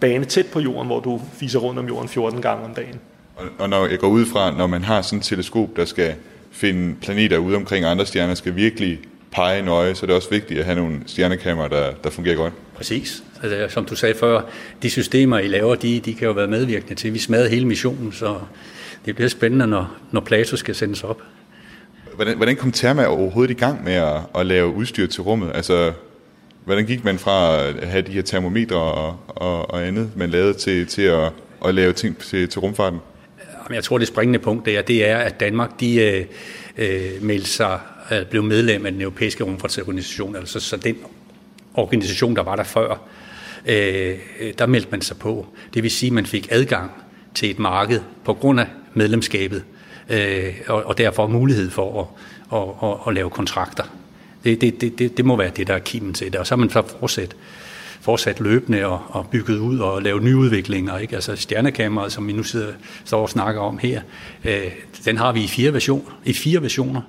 bane 0.00 0.24
tæt 0.24 0.46
på 0.46 0.60
jorden, 0.60 0.86
hvor 0.86 1.00
du 1.00 1.20
fiser 1.40 1.58
rundt 1.58 1.78
om 1.78 1.86
jorden 1.86 2.08
14 2.08 2.42
gange 2.42 2.64
om 2.64 2.74
dagen. 2.74 3.00
Og, 3.36 3.44
og 3.58 3.68
når 3.68 3.86
jeg 3.86 3.98
går 3.98 4.08
ud 4.08 4.26
fra, 4.26 4.56
når 4.56 4.66
man 4.66 4.84
har 4.84 5.02
sådan 5.02 5.18
et 5.18 5.24
teleskop, 5.24 5.68
der 5.76 5.84
skal 5.84 6.14
finde 6.52 6.94
planeter 7.02 7.38
ude 7.38 7.56
omkring 7.56 7.84
andre 7.84 8.06
stjerner, 8.06 8.34
skal 8.34 8.56
virkelig 8.56 8.98
pege 9.32 9.62
nøje, 9.62 9.94
så 9.94 10.06
det 10.06 10.12
er 10.12 10.16
også 10.16 10.30
vigtigt 10.30 10.60
at 10.60 10.66
have 10.66 10.76
nogle 10.76 11.00
stjernekameraer, 11.06 11.68
der, 11.68 11.92
der 12.04 12.10
fungerer 12.10 12.36
godt. 12.36 12.52
Præcis. 12.74 13.22
Altså, 13.42 13.74
som 13.74 13.84
du 13.84 13.96
sagde 13.96 14.14
før, 14.20 14.40
de 14.82 14.90
systemer, 14.90 15.38
I 15.38 15.48
laver, 15.48 15.74
de, 15.74 16.00
de 16.00 16.14
kan 16.14 16.26
jo 16.26 16.32
være 16.32 16.46
medvirkende 16.46 16.94
til. 16.94 17.14
Vi 17.14 17.18
smadrer 17.18 17.48
hele 17.48 17.66
missionen, 17.66 18.12
så 18.12 18.36
det 19.06 19.14
bliver 19.14 19.28
spændende, 19.28 19.66
når, 19.66 19.96
når 20.10 20.20
Plato 20.20 20.56
skal 20.56 20.74
sendes 20.74 21.04
op. 21.04 21.22
Hvordan, 22.14 22.36
hvordan 22.36 22.56
kom 22.56 22.72
Therma 22.72 23.04
overhovedet 23.06 23.50
i 23.50 23.58
gang 23.58 23.84
med 23.84 23.92
at, 23.92 24.20
at 24.38 24.46
lave 24.46 24.74
udstyr 24.74 25.06
til 25.06 25.22
rummet? 25.22 25.50
Altså, 25.54 25.92
hvordan 26.64 26.86
gik 26.86 27.04
man 27.04 27.18
fra 27.18 27.60
at 27.60 27.88
have 27.88 28.02
de 28.02 28.12
her 28.12 28.22
termometre 28.22 28.76
og, 28.76 29.16
og, 29.28 29.70
og 29.70 29.86
andet, 29.86 30.10
man 30.16 30.30
lavede 30.30 30.54
til, 30.54 30.86
til 30.86 31.02
at, 31.02 31.32
at 31.64 31.74
lave 31.74 31.92
ting 31.92 32.18
til, 32.18 32.48
til 32.48 32.60
rumfarten? 32.60 32.98
Jeg 33.70 33.84
tror, 33.84 33.98
det 33.98 34.08
springende 34.08 34.38
punkt 34.38 34.66
der, 34.66 34.82
det 34.82 35.08
er, 35.08 35.16
at 35.16 35.40
Danmark 35.40 35.80
de, 35.80 35.96
øh, 35.96 36.24
øh, 36.78 37.22
meldte 37.22 37.50
sig, 37.50 37.80
øh, 38.12 38.26
blev 38.26 38.42
medlem 38.42 38.86
af 38.86 38.92
den 38.92 39.00
europæiske 39.00 39.44
rumfartsorganisation, 39.44 40.36
altså 40.36 40.60
så 40.60 40.76
den 40.76 40.96
organisation, 41.74 42.36
der 42.36 42.42
var 42.42 42.56
der 42.56 42.64
før, 42.64 43.08
øh, 43.66 44.16
der 44.58 44.66
meldte 44.66 44.88
man 44.90 45.00
sig 45.00 45.18
på. 45.18 45.46
Det 45.74 45.82
vil 45.82 45.90
sige, 45.90 46.08
at 46.08 46.12
man 46.12 46.26
fik 46.26 46.48
adgang 46.50 46.90
til 47.34 47.50
et 47.50 47.58
marked 47.58 48.00
på 48.24 48.34
grund 48.34 48.60
af 48.60 48.66
medlemskabet, 48.94 49.62
øh, 50.08 50.54
og, 50.68 50.86
og 50.86 50.98
derfor 50.98 51.26
mulighed 51.26 51.70
for 51.70 52.00
at, 52.00 52.06
at, 52.58 52.90
at, 52.90 52.96
at 53.06 53.14
lave 53.14 53.30
kontrakter. 53.30 53.84
Det, 54.44 54.60
det, 54.60 54.98
det, 54.98 55.16
det 55.16 55.24
må 55.24 55.36
være 55.36 55.50
det, 55.56 55.66
der 55.66 55.74
er 55.74 55.78
kimen 55.78 56.14
til 56.14 56.32
det. 56.32 56.40
Og 56.40 56.46
så 56.46 56.54
har 56.54 56.56
man 56.56 56.70
så 56.70 56.82
fortsat, 57.00 57.36
fortsat 58.00 58.40
løbende 58.40 58.86
og, 58.86 59.00
og 59.08 59.26
bygget 59.30 59.58
ud 59.58 59.78
og 59.78 60.02
lavet 60.02 60.22
nyudviklinger. 60.22 60.98
Ikke? 60.98 61.14
Altså 61.14 61.36
stjernekameraet, 61.36 62.12
som 62.12 62.26
vi 62.26 62.32
nu 62.32 62.42
sidder, 62.42 62.72
står 63.04 63.22
og 63.22 63.30
snakker 63.30 63.60
om 63.60 63.78
her, 63.78 64.00
øh, 64.44 64.72
den 65.04 65.16
har 65.16 65.32
vi 65.32 65.44
i 65.44 65.46
fire, 65.46 65.72
version, 65.72 66.12
i 66.24 66.32
fire 66.32 66.62
versioner. 66.62 67.00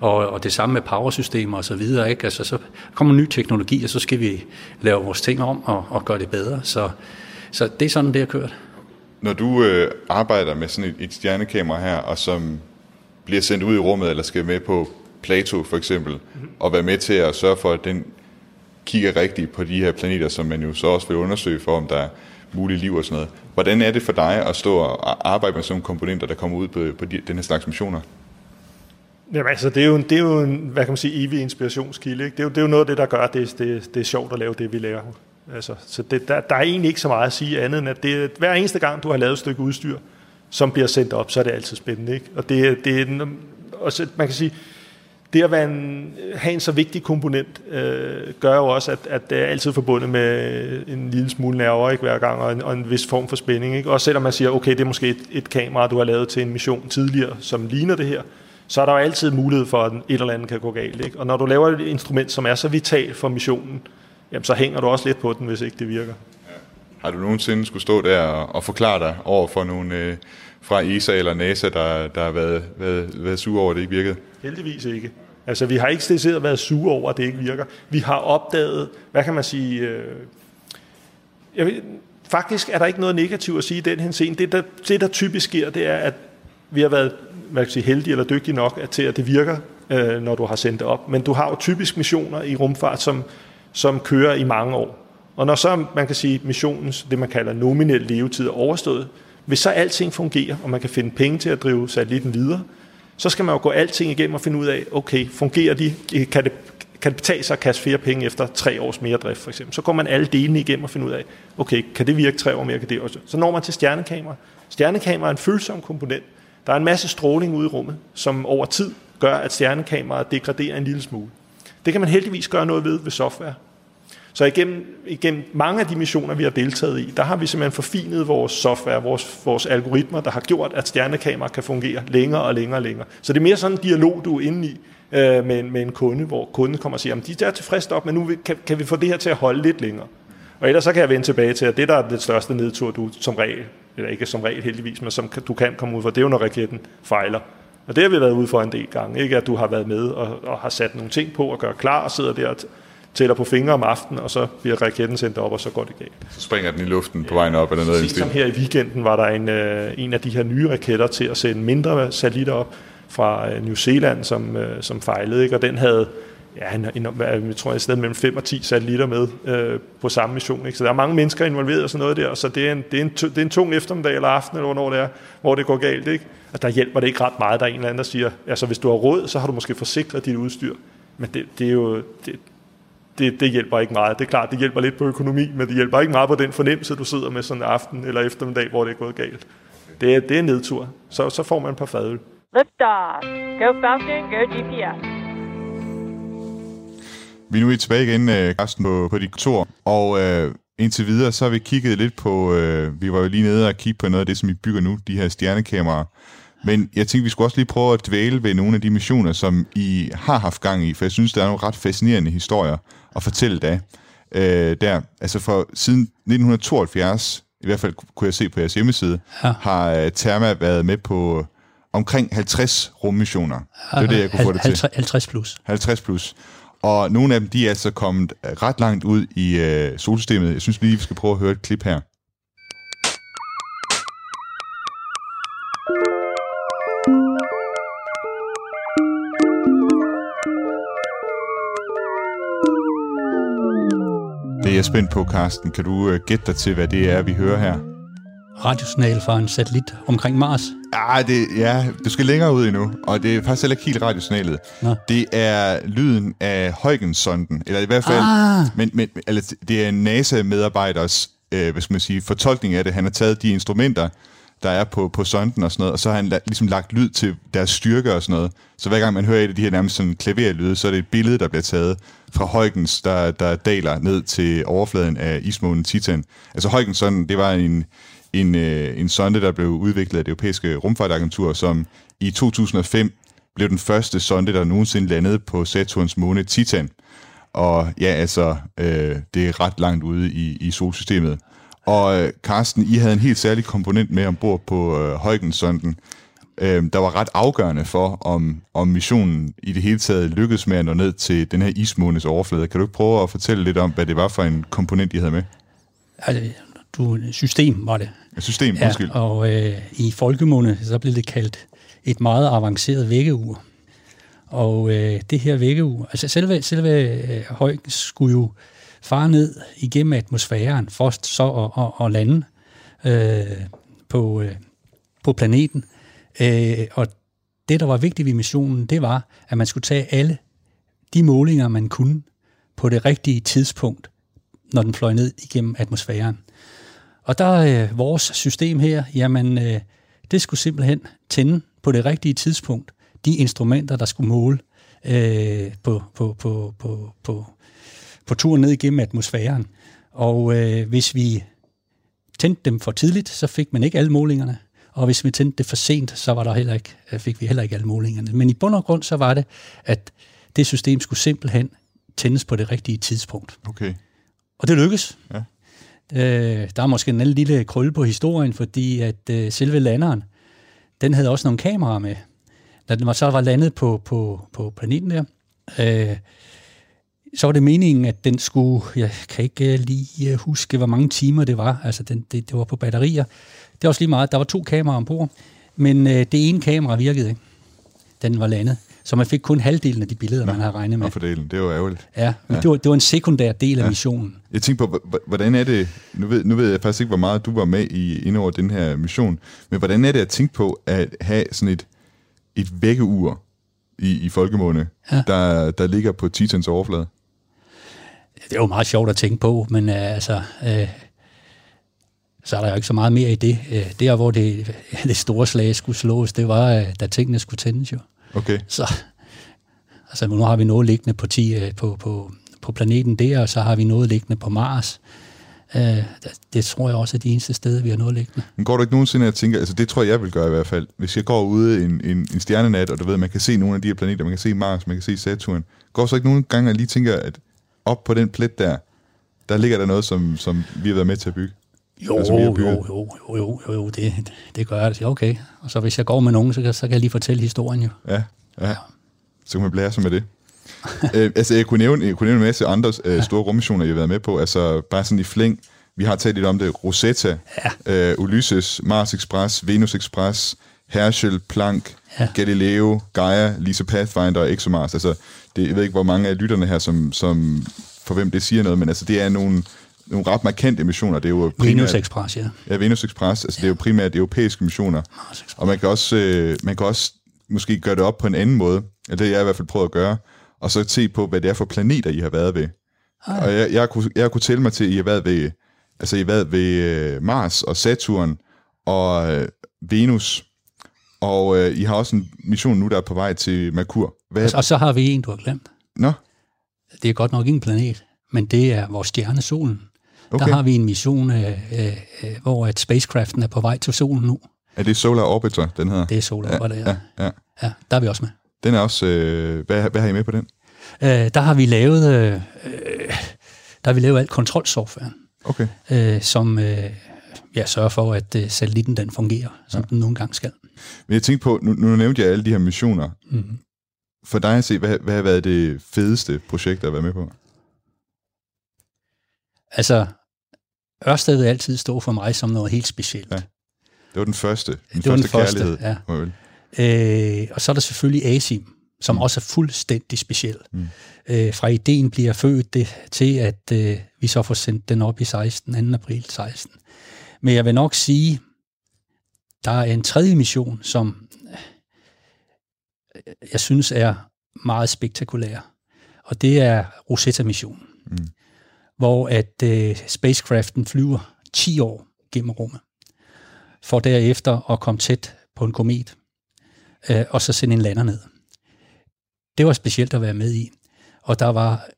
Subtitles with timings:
[0.00, 2.10] Og, og det samme med powersystemer og så videre.
[2.10, 2.24] Ikke?
[2.24, 2.58] Altså, så
[2.94, 4.44] kommer ny teknologi, og så skal vi
[4.80, 6.60] lave vores ting om og, og gøre det bedre.
[6.62, 6.90] Så,
[7.50, 8.54] så det er sådan, det er kørt.
[9.20, 12.60] Når du øh, arbejder med sådan et, et stjernekamera her, og som
[13.24, 14.88] bliver sendt ud i rummet, eller skal med på
[15.22, 16.50] Plato for eksempel, mm-hmm.
[16.60, 18.04] og være med til at sørge for, at den
[18.84, 21.86] kigger rigtigt på de her planeter, som man jo så også vil undersøge for, om
[21.86, 22.08] der er
[22.52, 23.28] muligt liv og sådan noget.
[23.54, 26.56] Hvordan er det for dig at stå og arbejde med sådan nogle komponenter, der kommer
[26.56, 28.00] ud på, på de, den her slags missioner?
[29.32, 31.40] Jamen altså, det er jo, en, det er jo en, hvad kan man sige, evig
[31.40, 32.24] inspirationskilde.
[32.24, 32.36] Ikke?
[32.36, 34.00] Det, er jo, det er jo noget af det, der gør, at det, det, det
[34.00, 35.00] er sjovt at lave det, vi laver.
[35.54, 38.02] Altså, så det, der, der er egentlig ikke så meget at sige andet, end at
[38.02, 39.98] det, hver eneste gang, du har lavet et stykke udstyr,
[40.50, 42.14] som bliver sendt op, så er det altid spændende.
[42.14, 42.26] Ikke?
[42.36, 43.26] Og det, det er,
[43.72, 44.52] også, man kan sige,
[45.32, 49.30] det at være en, have en så vigtig komponent, øh, gør jo også, at, at
[49.30, 52.72] det er altid forbundet med en lille smule nerver ikke, hver gang, og en, og
[52.72, 53.76] en vis form for spænding.
[53.76, 53.90] Ikke?
[53.90, 56.42] Også selvom man siger, okay, det er måske et, et kamera, du har lavet til
[56.42, 58.22] en mission tidligere, som ligner det her,
[58.68, 61.04] så er der jo altid mulighed for, at et eller andet kan gå galt.
[61.04, 61.18] Ikke?
[61.18, 63.82] Og når du laver et instrument, som er så vitalt for missionen,
[64.32, 66.12] jamen så hænger du også lidt på den, hvis ikke det virker.
[66.46, 66.52] Ja.
[66.98, 70.16] Har du nogensinde skulle stå der og, forklare dig over for nogle øh,
[70.60, 73.94] fra ESA eller NASA, der, der har været, været, været sure over, at det ikke
[73.94, 74.16] virkede?
[74.42, 75.10] Heldigvis ikke.
[75.46, 77.64] Altså, vi har ikke stedet været sure over, at det ikke virker.
[77.90, 79.80] Vi har opdaget, hvad kan man sige...
[79.80, 80.16] Øh,
[81.56, 81.82] jeg ved,
[82.28, 84.36] faktisk er der ikke noget negativt at sige i den her scene.
[84.36, 86.14] Det der, det, der typisk sker, det er, at
[86.70, 87.12] vi har været
[87.50, 89.56] hvad kan sige, heldige eller dygtige nok til, at det virker,
[89.90, 91.08] øh, når du har sendt det op.
[91.08, 93.24] Men du har jo typisk missioner i rumfart, som
[93.76, 95.06] som kører i mange år.
[95.36, 99.08] Og når så, man kan sige, missionens, det man kalder nominel levetid er overstået,
[99.44, 102.62] hvis så alting fungerer, og man kan finde penge til at drive satellitten videre,
[103.16, 105.94] så skal man jo gå alting igennem og finde ud af, okay, fungerer de,
[106.30, 106.52] kan det,
[107.00, 109.74] kan det betale sig at kaste flere penge efter tre års mere drift, for eksempel.
[109.74, 111.24] Så går man alle delene igennem og finder ud af,
[111.58, 113.18] okay, kan det virke tre år mere, kan det også.
[113.26, 114.34] Så når man til stjernekamera.
[114.68, 116.24] Stjernekamera er en følsom komponent.
[116.66, 120.76] Der er en masse stråling ude i rummet, som over tid gør, at stjernekameraet degraderer
[120.76, 121.28] en lille smule.
[121.84, 123.54] Det kan man heldigvis gøre noget ved ved software.
[124.36, 127.72] Så igennem, igennem mange af de missioner, vi har deltaget i, der har vi simpelthen
[127.72, 132.54] forfinet vores software, vores, vores algoritmer, der har gjort, at stjernekamera kan fungere længere og
[132.54, 133.06] længere og længere.
[133.22, 134.80] Så det er mere sådan en dialog, du er inde i
[135.12, 138.06] øh, med, med en kunde, hvor kunden kommer og siger, at de er tilfredse op,
[138.06, 140.06] men nu kan, kan vi få det her til at holde lidt længere.
[140.60, 142.90] Og ellers så kan jeg vende tilbage til, at det, der er det største nedtur,
[142.90, 143.64] du som regel,
[143.96, 146.28] eller ikke som regel heldigvis, men som du kan komme ud for, det er jo,
[146.28, 147.40] når raketten fejler.
[147.86, 149.36] Og det har vi været ude for en del gange, ikke?
[149.36, 152.00] At du har været med og, og har sat nogle ting på og gør klar
[152.00, 152.56] og sidder der og
[153.16, 155.98] tæller på fingre om aftenen, og så bliver raketten sendt op, og så går det
[155.98, 156.12] galt.
[156.30, 159.04] Så springer den i luften på vejen op, eller noget Sidst som her i weekenden
[159.04, 162.52] var der en, øh, en af de her nye raketter til at sende mindre satellitter
[162.52, 162.74] op
[163.08, 165.56] fra øh, New Zealand, som, øh, som fejlede, ikke?
[165.56, 166.08] og den havde
[166.56, 167.06] ja, en,
[167.46, 170.66] jeg tror, et sted mellem 5 og 10 satellitter med øh, på samme mission.
[170.66, 170.78] Ikke?
[170.78, 173.00] Så der er mange mennesker involveret og sådan noget der, så det er en, det
[173.00, 175.08] er en, det er en tung eftermiddag eller aften, eller hvornår det er,
[175.40, 176.08] hvor det går galt.
[176.08, 176.24] Ikke?
[176.52, 177.60] Og der hjælper det ikke ret meget.
[177.60, 179.52] Der er en eller anden, der siger, altså hvis du har råd, så har du
[179.52, 180.74] måske forsikret dit udstyr.
[181.18, 182.36] Men det, det er jo, det,
[183.18, 184.18] det, det hjælper ikke meget.
[184.18, 186.52] Det er klart, det hjælper lidt på økonomi, men det hjælper ikke meget på den
[186.52, 189.46] fornemmelse, du sidder med sådan en aften eller eftermiddag, hvor det er gået galt.
[190.00, 190.88] Det er, det er en nedtur.
[191.08, 192.18] Så, så får man et par fadøl.
[192.56, 193.26] Liftoff.
[193.60, 195.26] Go Falcon, go GPS.
[197.50, 201.32] Vi er nu tilbage igen, øh, Carsten, på, på dit kontor, og øh, indtil videre,
[201.32, 204.08] så har vi kigget lidt på, øh, vi var jo lige nede og kigge på
[204.08, 206.04] noget af det, som I bygger nu, de her stjernekameraer.
[206.64, 209.32] Men jeg tænkte, vi skulle også lige prøve at dvæle ved nogle af de missioner,
[209.32, 212.76] som I har haft gang i, for jeg synes, der er nogle ret fascinerende historier
[213.16, 213.80] at fortælle da.
[214.34, 219.20] Øh, der, altså for siden 1972, i hvert fald kunne jeg se på jeres hjemmeside,
[219.44, 219.52] ja.
[219.60, 221.46] har øh, Therma været med på
[221.92, 223.60] omkring 50 rummissioner.
[223.94, 224.68] Det er det, jeg kunne få det til.
[224.68, 225.56] 50, 50 plus.
[225.64, 226.34] 50 plus.
[226.82, 230.52] Og nogle af dem, de er altså kommet øh, ret langt ud i øh, solsystemet.
[230.52, 232.00] Jeg synes lige, vi skal prøve at høre et klip her.
[244.76, 245.70] Det er jeg spændt på, Carsten.
[245.70, 247.74] Kan du øh, gætte dig til, hvad det er, vi hører her?
[248.64, 250.60] Radiosignal fra en satellit omkring Mars.
[250.92, 254.02] Ah, det, ja, du skal længere ud endnu, og det er faktisk heller ikke helt
[254.02, 254.58] radiosignalet.
[254.82, 254.94] Nå.
[255.08, 258.66] Det er lyden af Huygens-sonden, eller i hvert fald, ah.
[258.76, 262.94] men, men, eller, det er en NASA-medarbejders øh, hvad skal man sige, fortolkning af det.
[262.94, 264.08] Han har taget de instrumenter,
[264.62, 266.92] der er på, på sonden og sådan noget, og så har han la- ligesom lagt
[266.92, 268.52] lyd til deres styrke og sådan noget.
[268.78, 270.98] Så hver gang man hører et af de her nærmest sådan klaverlyde, så er det
[270.98, 271.98] et billede, der bliver taget
[272.32, 276.24] fra Huygens, der, der daler ned til overfladen af ismånen Titan.
[276.54, 277.84] Altså Huygens sådan, det var en,
[278.32, 281.86] en, øh, en sonde, der blev udviklet af det europæiske rumfartagentur, som
[282.20, 283.12] i 2005
[283.54, 286.90] blev den første sonde, der nogensinde landede på Saturns måne Titan.
[287.52, 291.38] Og ja, altså, øh, det er ret langt ude i, i solsystemet.
[291.86, 295.96] Og øh, Carsten, I havde en helt særlig komponent med ombord på øh, Huygens-sonden,
[296.58, 300.76] øh, der var ret afgørende for, om, om missionen i det hele taget lykkedes med
[300.76, 302.68] at nå ned til den her ismånes overflade.
[302.68, 305.18] Kan du ikke prøve at fortælle lidt om, hvad det var for en komponent, I
[305.18, 305.42] havde med?
[306.18, 306.50] Altså,
[306.96, 308.10] du, system var det.
[308.36, 309.10] Et system, ja, undskyld.
[309.10, 311.66] og øh, i folkemunde, så blev det kaldt
[312.04, 313.62] et meget avanceret vækkeur.
[314.46, 318.50] Og øh, det her vækkeur, altså selve, selve øh, høj skulle jo
[319.06, 322.46] fare ned igennem atmosfæren, for så at, at, at lande
[323.04, 323.66] øh,
[324.08, 324.54] på, øh,
[325.24, 325.84] på planeten.
[326.40, 327.06] Øh, og
[327.68, 330.38] det, der var vigtigt ved missionen, det var, at man skulle tage alle
[331.14, 332.22] de målinger, man kunne
[332.76, 334.10] på det rigtige tidspunkt,
[334.72, 336.38] når den fløj ned igennem atmosfæren.
[337.22, 339.80] Og der er øh, vores system her, jamen øh,
[340.30, 342.92] det skulle simpelthen tænde på det rigtige tidspunkt
[343.24, 344.58] de instrumenter, der skulle måle
[345.04, 347.46] øh, på, på, på, på, på,
[348.26, 349.66] på turen ned igennem atmosfæren.
[350.12, 351.44] Og øh, hvis vi
[352.38, 354.58] tændte dem for tidligt, så fik man ikke alle målingerne.
[354.92, 357.46] Og hvis vi tændte det for sent, så var der heller ikke, øh, fik vi
[357.46, 358.32] heller ikke alle målingerne.
[358.32, 359.44] Men i bund og grund, så var det,
[359.84, 360.12] at
[360.56, 361.70] det system skulle simpelthen
[362.16, 363.58] tændes på det rigtige tidspunkt.
[363.68, 363.94] Okay.
[364.58, 365.18] Og det lykkes.
[365.34, 365.42] Ja.
[366.12, 370.24] Øh, der er måske en anden lille krølle på historien, fordi at øh, selve landeren,
[371.00, 372.16] den havde også nogle kameraer med.
[372.88, 375.24] Da den var, så var landet på, på, på planeten der,
[375.78, 376.16] øh,
[377.36, 380.86] så var det meningen, at den skulle, jeg kan ikke øh, lige øh, huske, hvor
[380.86, 383.24] mange timer det var, altså den, det, det var på batterier.
[383.72, 385.30] Det var også lige meget, der var to kameraer ombord,
[385.76, 387.40] men øh, det ene kamera virkede ikke,
[388.22, 388.76] den var landet.
[389.04, 391.10] Så man fik kun halvdelen af de billeder, Nå, man havde regnet med.
[391.10, 392.08] Fordelen, det var ærgerligt.
[392.16, 392.60] Ja, men ja.
[392.60, 393.88] Det, var, det var en sekundær del af ja.
[393.88, 394.36] missionen.
[394.52, 397.46] Jeg tænkte på, hvordan er det, nu ved, nu ved jeg faktisk ikke, hvor meget
[397.46, 399.38] du var med i ind over den her mission,
[399.70, 401.86] men hvordan er det at tænke på at have sådan et,
[402.56, 403.42] et vækkeur
[403.98, 405.22] i, i folkemåne, ja.
[405.26, 407.06] der, der ligger på Titans overflade?
[408.44, 410.88] Det er jo meget sjovt at tænke på, men uh, altså, uh,
[412.44, 413.58] så er der jo ikke så meget mere i det.
[413.70, 417.58] Uh, der, hvor det, det store slag skulle slås, det var, uh, da tingene skulle
[417.58, 417.98] tændes jo.
[418.34, 418.58] Okay.
[418.68, 418.94] Så,
[420.10, 423.48] altså, nu har vi noget liggende på, 10, uh, på, på, på planeten der, og
[423.48, 425.00] så har vi noget liggende på Mars.
[425.74, 425.80] Uh,
[426.52, 428.42] det tror jeg også er de eneste steder, vi har noget liggende.
[428.56, 430.50] Men går du ikke nogensinde og tænker, altså det tror jeg, jeg vil gøre i
[430.50, 433.40] hvert fald, hvis jeg går ude en, en, en stjernenat, og du ved, man kan
[433.40, 436.06] se nogle af de her planeter, man kan se Mars, man kan se Saturn, går
[436.06, 437.38] så ikke nogen gange og lige tænker, at
[437.86, 438.76] op på den plet der,
[439.48, 441.54] der ligger der noget, som, som vi har været med til at bygge?
[442.00, 445.00] Jo, Altså, jo, jo, jo, jo, jo, jo, det, det gør jeg.
[445.00, 445.36] Ja, okay.
[445.60, 447.82] Og så hvis jeg går med nogen, så kan, så kan jeg lige fortælle historien
[447.82, 447.88] jo.
[448.08, 448.22] Ja,
[448.60, 448.74] ja.
[449.44, 450.24] Så kan man blære sig med det.
[451.14, 453.92] øh, altså, jeg kunne, nævne, jeg kunne nævne en masse andre øh, store rummissioner, jeg
[453.92, 454.38] har været med på.
[454.38, 455.60] Altså, bare sådan i flæng.
[455.96, 456.84] Vi har talt lidt om det.
[456.84, 457.38] Rosetta,
[457.86, 458.10] ja.
[458.10, 460.56] øh, Ulysses, Mars Express, Venus Express,
[460.88, 462.24] Herschel, Planck, ja.
[462.24, 462.28] Ja.
[462.34, 464.94] Galileo, Gaia, Lisa Pathfinder og ExoMars.
[464.94, 465.14] Altså,
[465.56, 467.66] det, jeg ved ikke, hvor mange af lytterne her, som, som
[468.04, 469.62] for hvem det siger noget, men altså, det er nogle,
[470.06, 471.18] nogle ret markante missioner.
[471.18, 472.48] Det er jo primært, Venus Express, ja.
[472.70, 473.60] Ja, Venus Express, altså ja.
[473.60, 475.02] det er jo primært europæiske missioner.
[475.56, 477.12] Og man kan også, øh, man kan også
[477.50, 479.68] måske gøre det op på en anden måde, eller det har jeg i hvert fald
[479.68, 480.16] prøvet at gøre,
[480.60, 482.68] og så se på, hvad det er for planeter, I har været ved.
[483.26, 483.42] Ah.
[483.42, 485.50] Og jeg, jeg, kunne, jeg kunne tælle mig til, at I har været ved,
[486.00, 488.38] altså I har været ved øh, Mars og Saturn
[488.86, 489.48] og øh,
[489.90, 490.45] Venus,
[491.26, 494.14] og øh, I har også en mission nu, der er på vej til Merkur.
[494.30, 494.54] Hvad?
[494.54, 495.66] Og så har vi en, du har glemt.
[495.96, 496.12] Nå,
[497.02, 499.80] Det er godt nok ikke en planet, men det er vores stjerne Solen.
[500.30, 500.46] Okay.
[500.46, 501.86] Der har vi en mission, øh, øh,
[502.22, 504.38] øh, hvor at spacecraften er på vej til solen nu.
[504.76, 506.06] er det Solar Orbiter, den hedder?
[506.06, 506.94] Det er Solar, ja, det er.
[507.18, 507.30] ja, ja.
[507.62, 508.30] Ja, der er vi også med.
[508.64, 510.46] Den er også, øh, hvad, hvad har I med på den?
[511.02, 512.40] Øh, der har vi lavet, øh, øh,
[513.84, 515.68] der har vi lavet alt kontrolsoftwaren, Okay.
[515.90, 516.84] øh, som øh,
[517.56, 519.86] ja, sørger for, at øh, satellitten den fungerer, som ja.
[519.90, 520.52] den nogle gange skal.
[521.06, 523.10] Men jeg tænkte på, nu, nu nævnte jeg alle de her missioner.
[523.30, 523.58] Mm.
[524.24, 527.32] For dig at se, hvad, hvad har været det fedeste projekt at være med på?
[529.72, 530.06] Altså,
[531.08, 533.30] Ørsted vil altid stå for mig som noget helt specielt.
[533.30, 533.36] Ja.
[533.36, 534.72] Det var den første.
[534.72, 535.78] Den Det var første den første, kærlighed.
[535.80, 535.96] ja.
[536.08, 536.32] må jeg vel.
[537.42, 539.22] Øh, og så er der selvfølgelig ASIM, som mm.
[539.22, 540.56] også er fuldstændig speciel.
[540.72, 540.88] Mm.
[541.28, 545.20] Øh, fra ideen bliver født det, til, at øh, vi så får sendt den op
[545.20, 545.94] i 16, 2.
[545.94, 546.70] april 16.
[547.40, 548.40] Men jeg vil nok sige,
[549.64, 551.28] der er en tredje mission, som
[553.16, 554.14] øh, jeg synes er
[554.66, 555.72] meget spektakulær.
[556.24, 558.28] Og det er Rosetta-missionen, Mm.
[558.98, 562.80] hvor at øh, spacecraften flyver 10 år gennem rummet,
[563.82, 566.16] for derefter at komme tæt på en komet,
[567.10, 568.18] øh, og så sende en lander ned.
[569.58, 570.70] Det var specielt at være med i,
[571.22, 571.88] og der var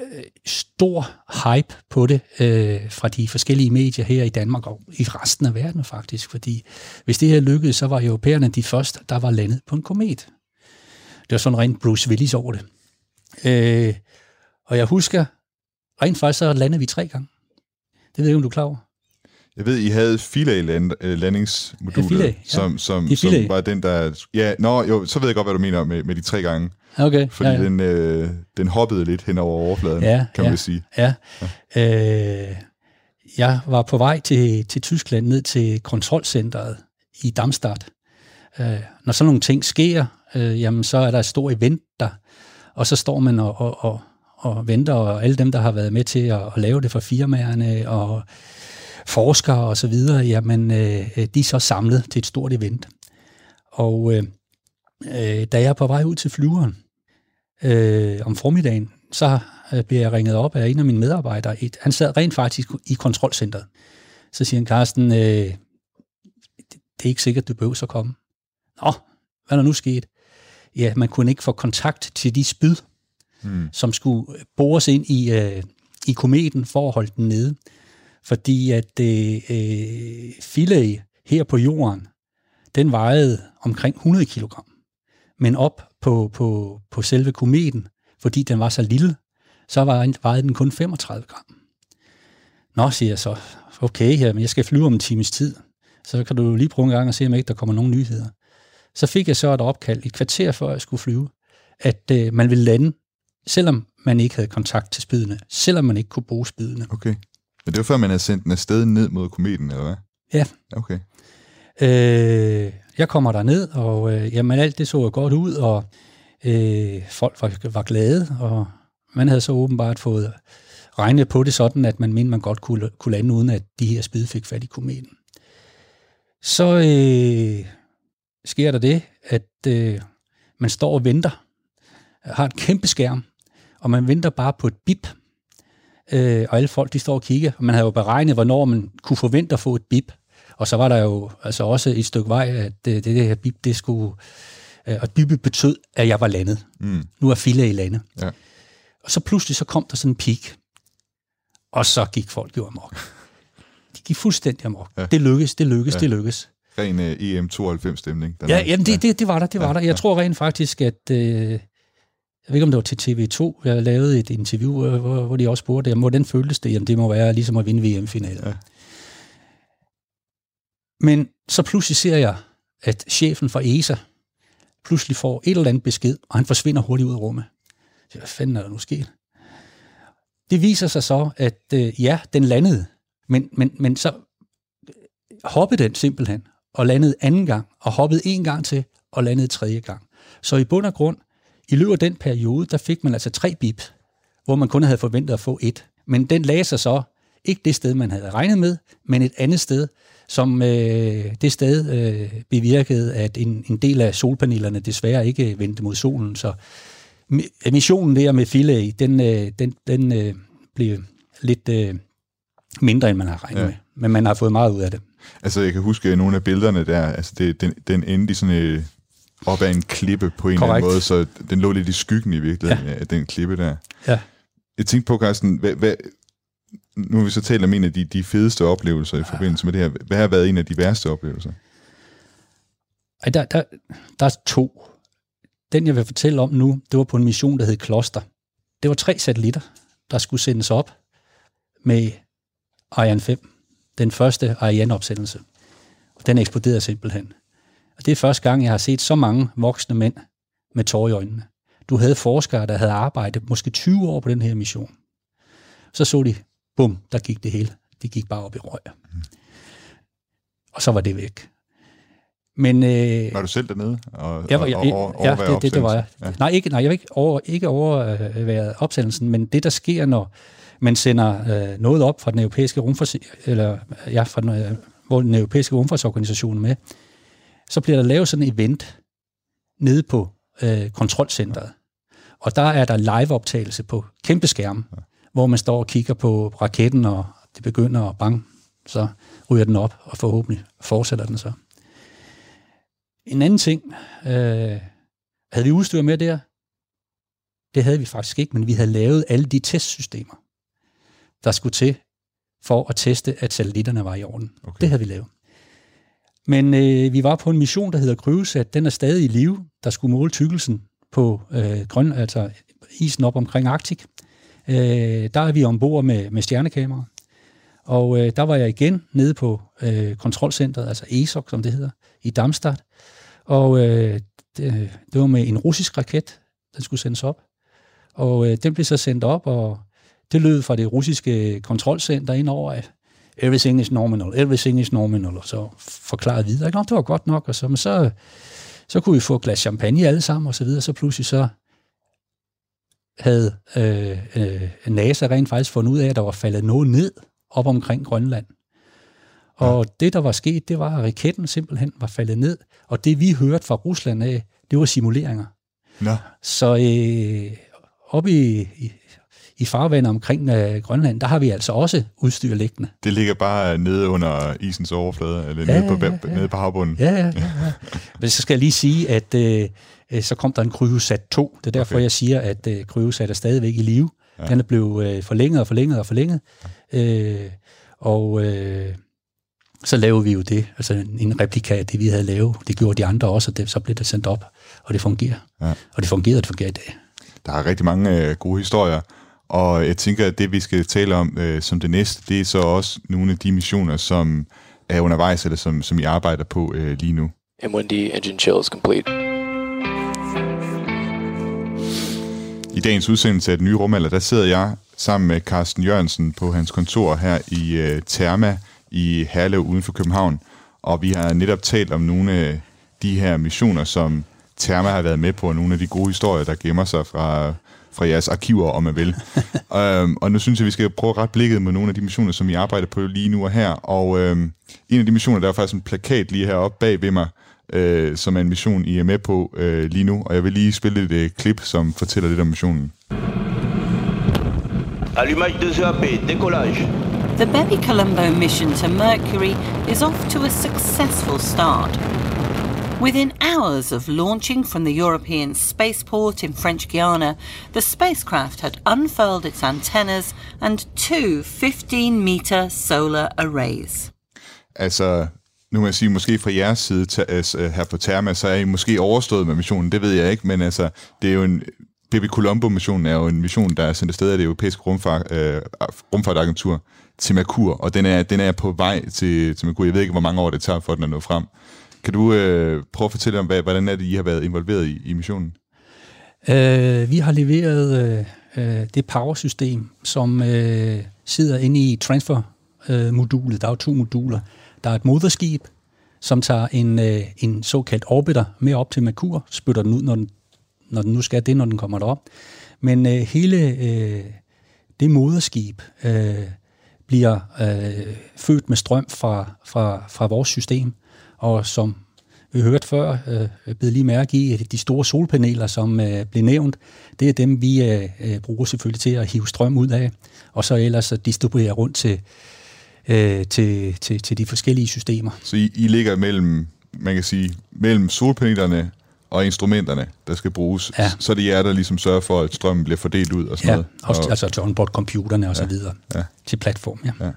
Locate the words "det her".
7.18-7.40, 143.04-143.34, 229.72-229.88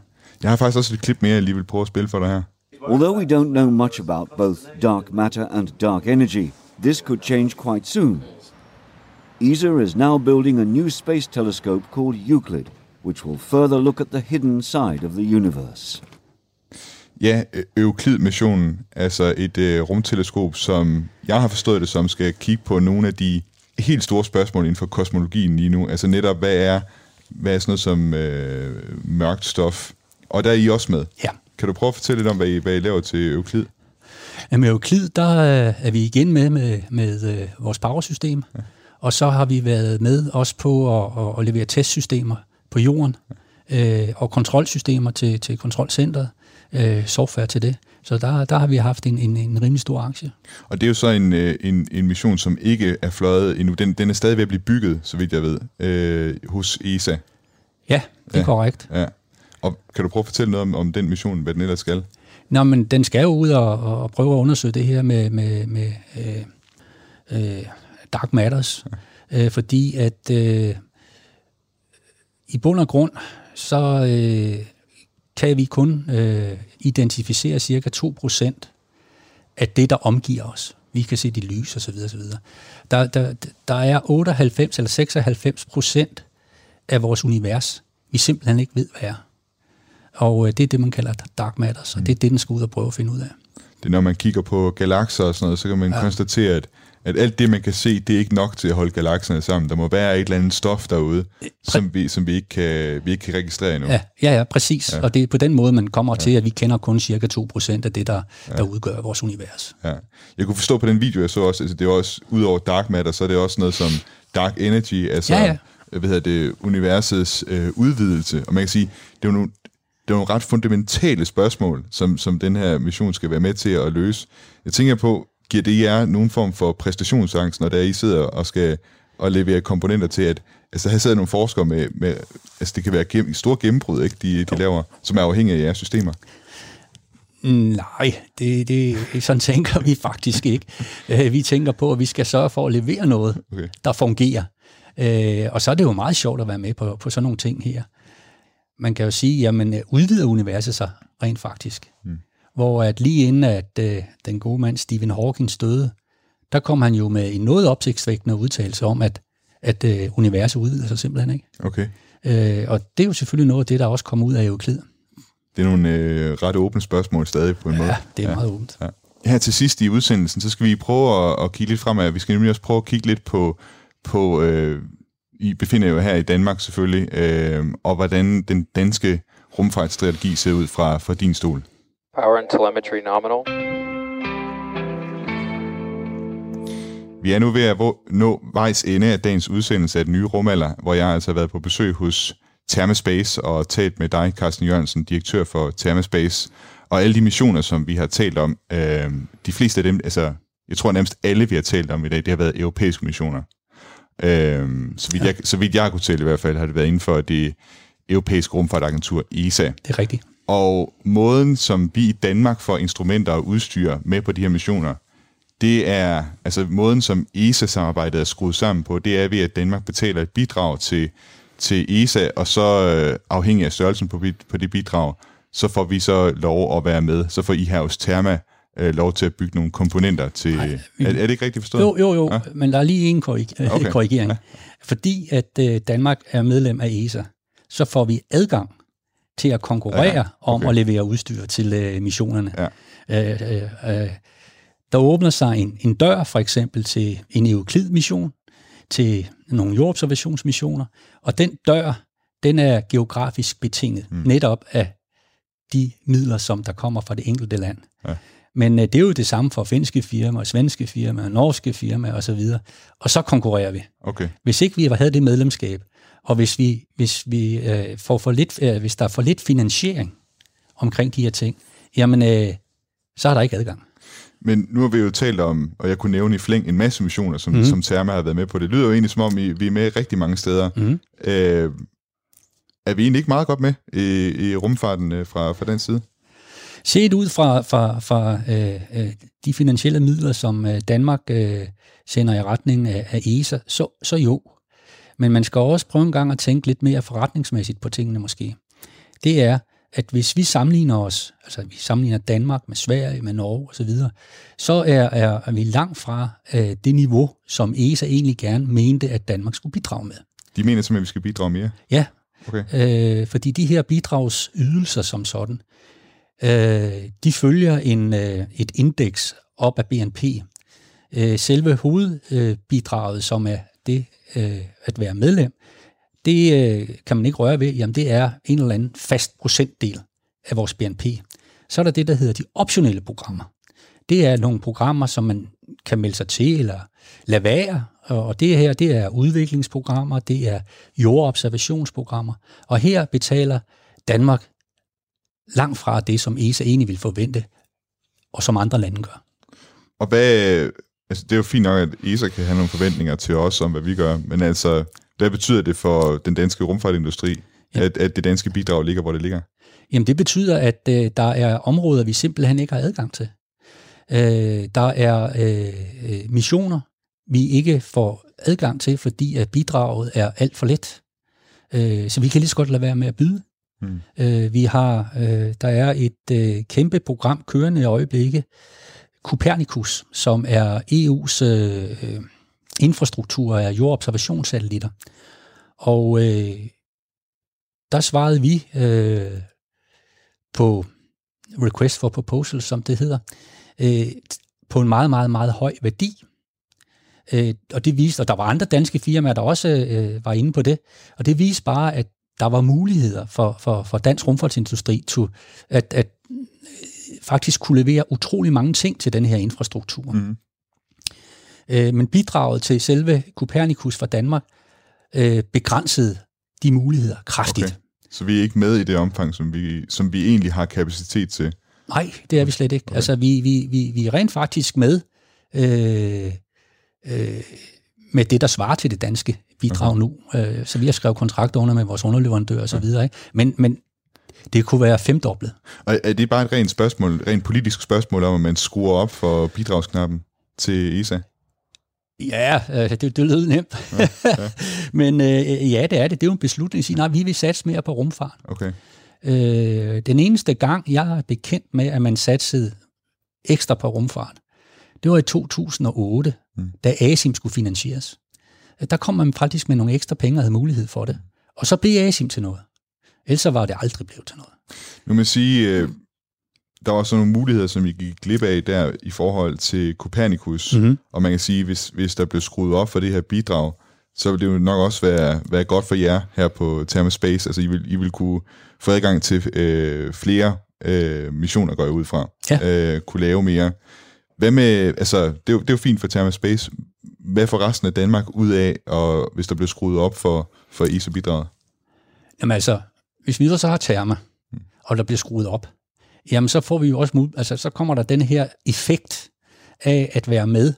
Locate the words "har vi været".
39.29-40.01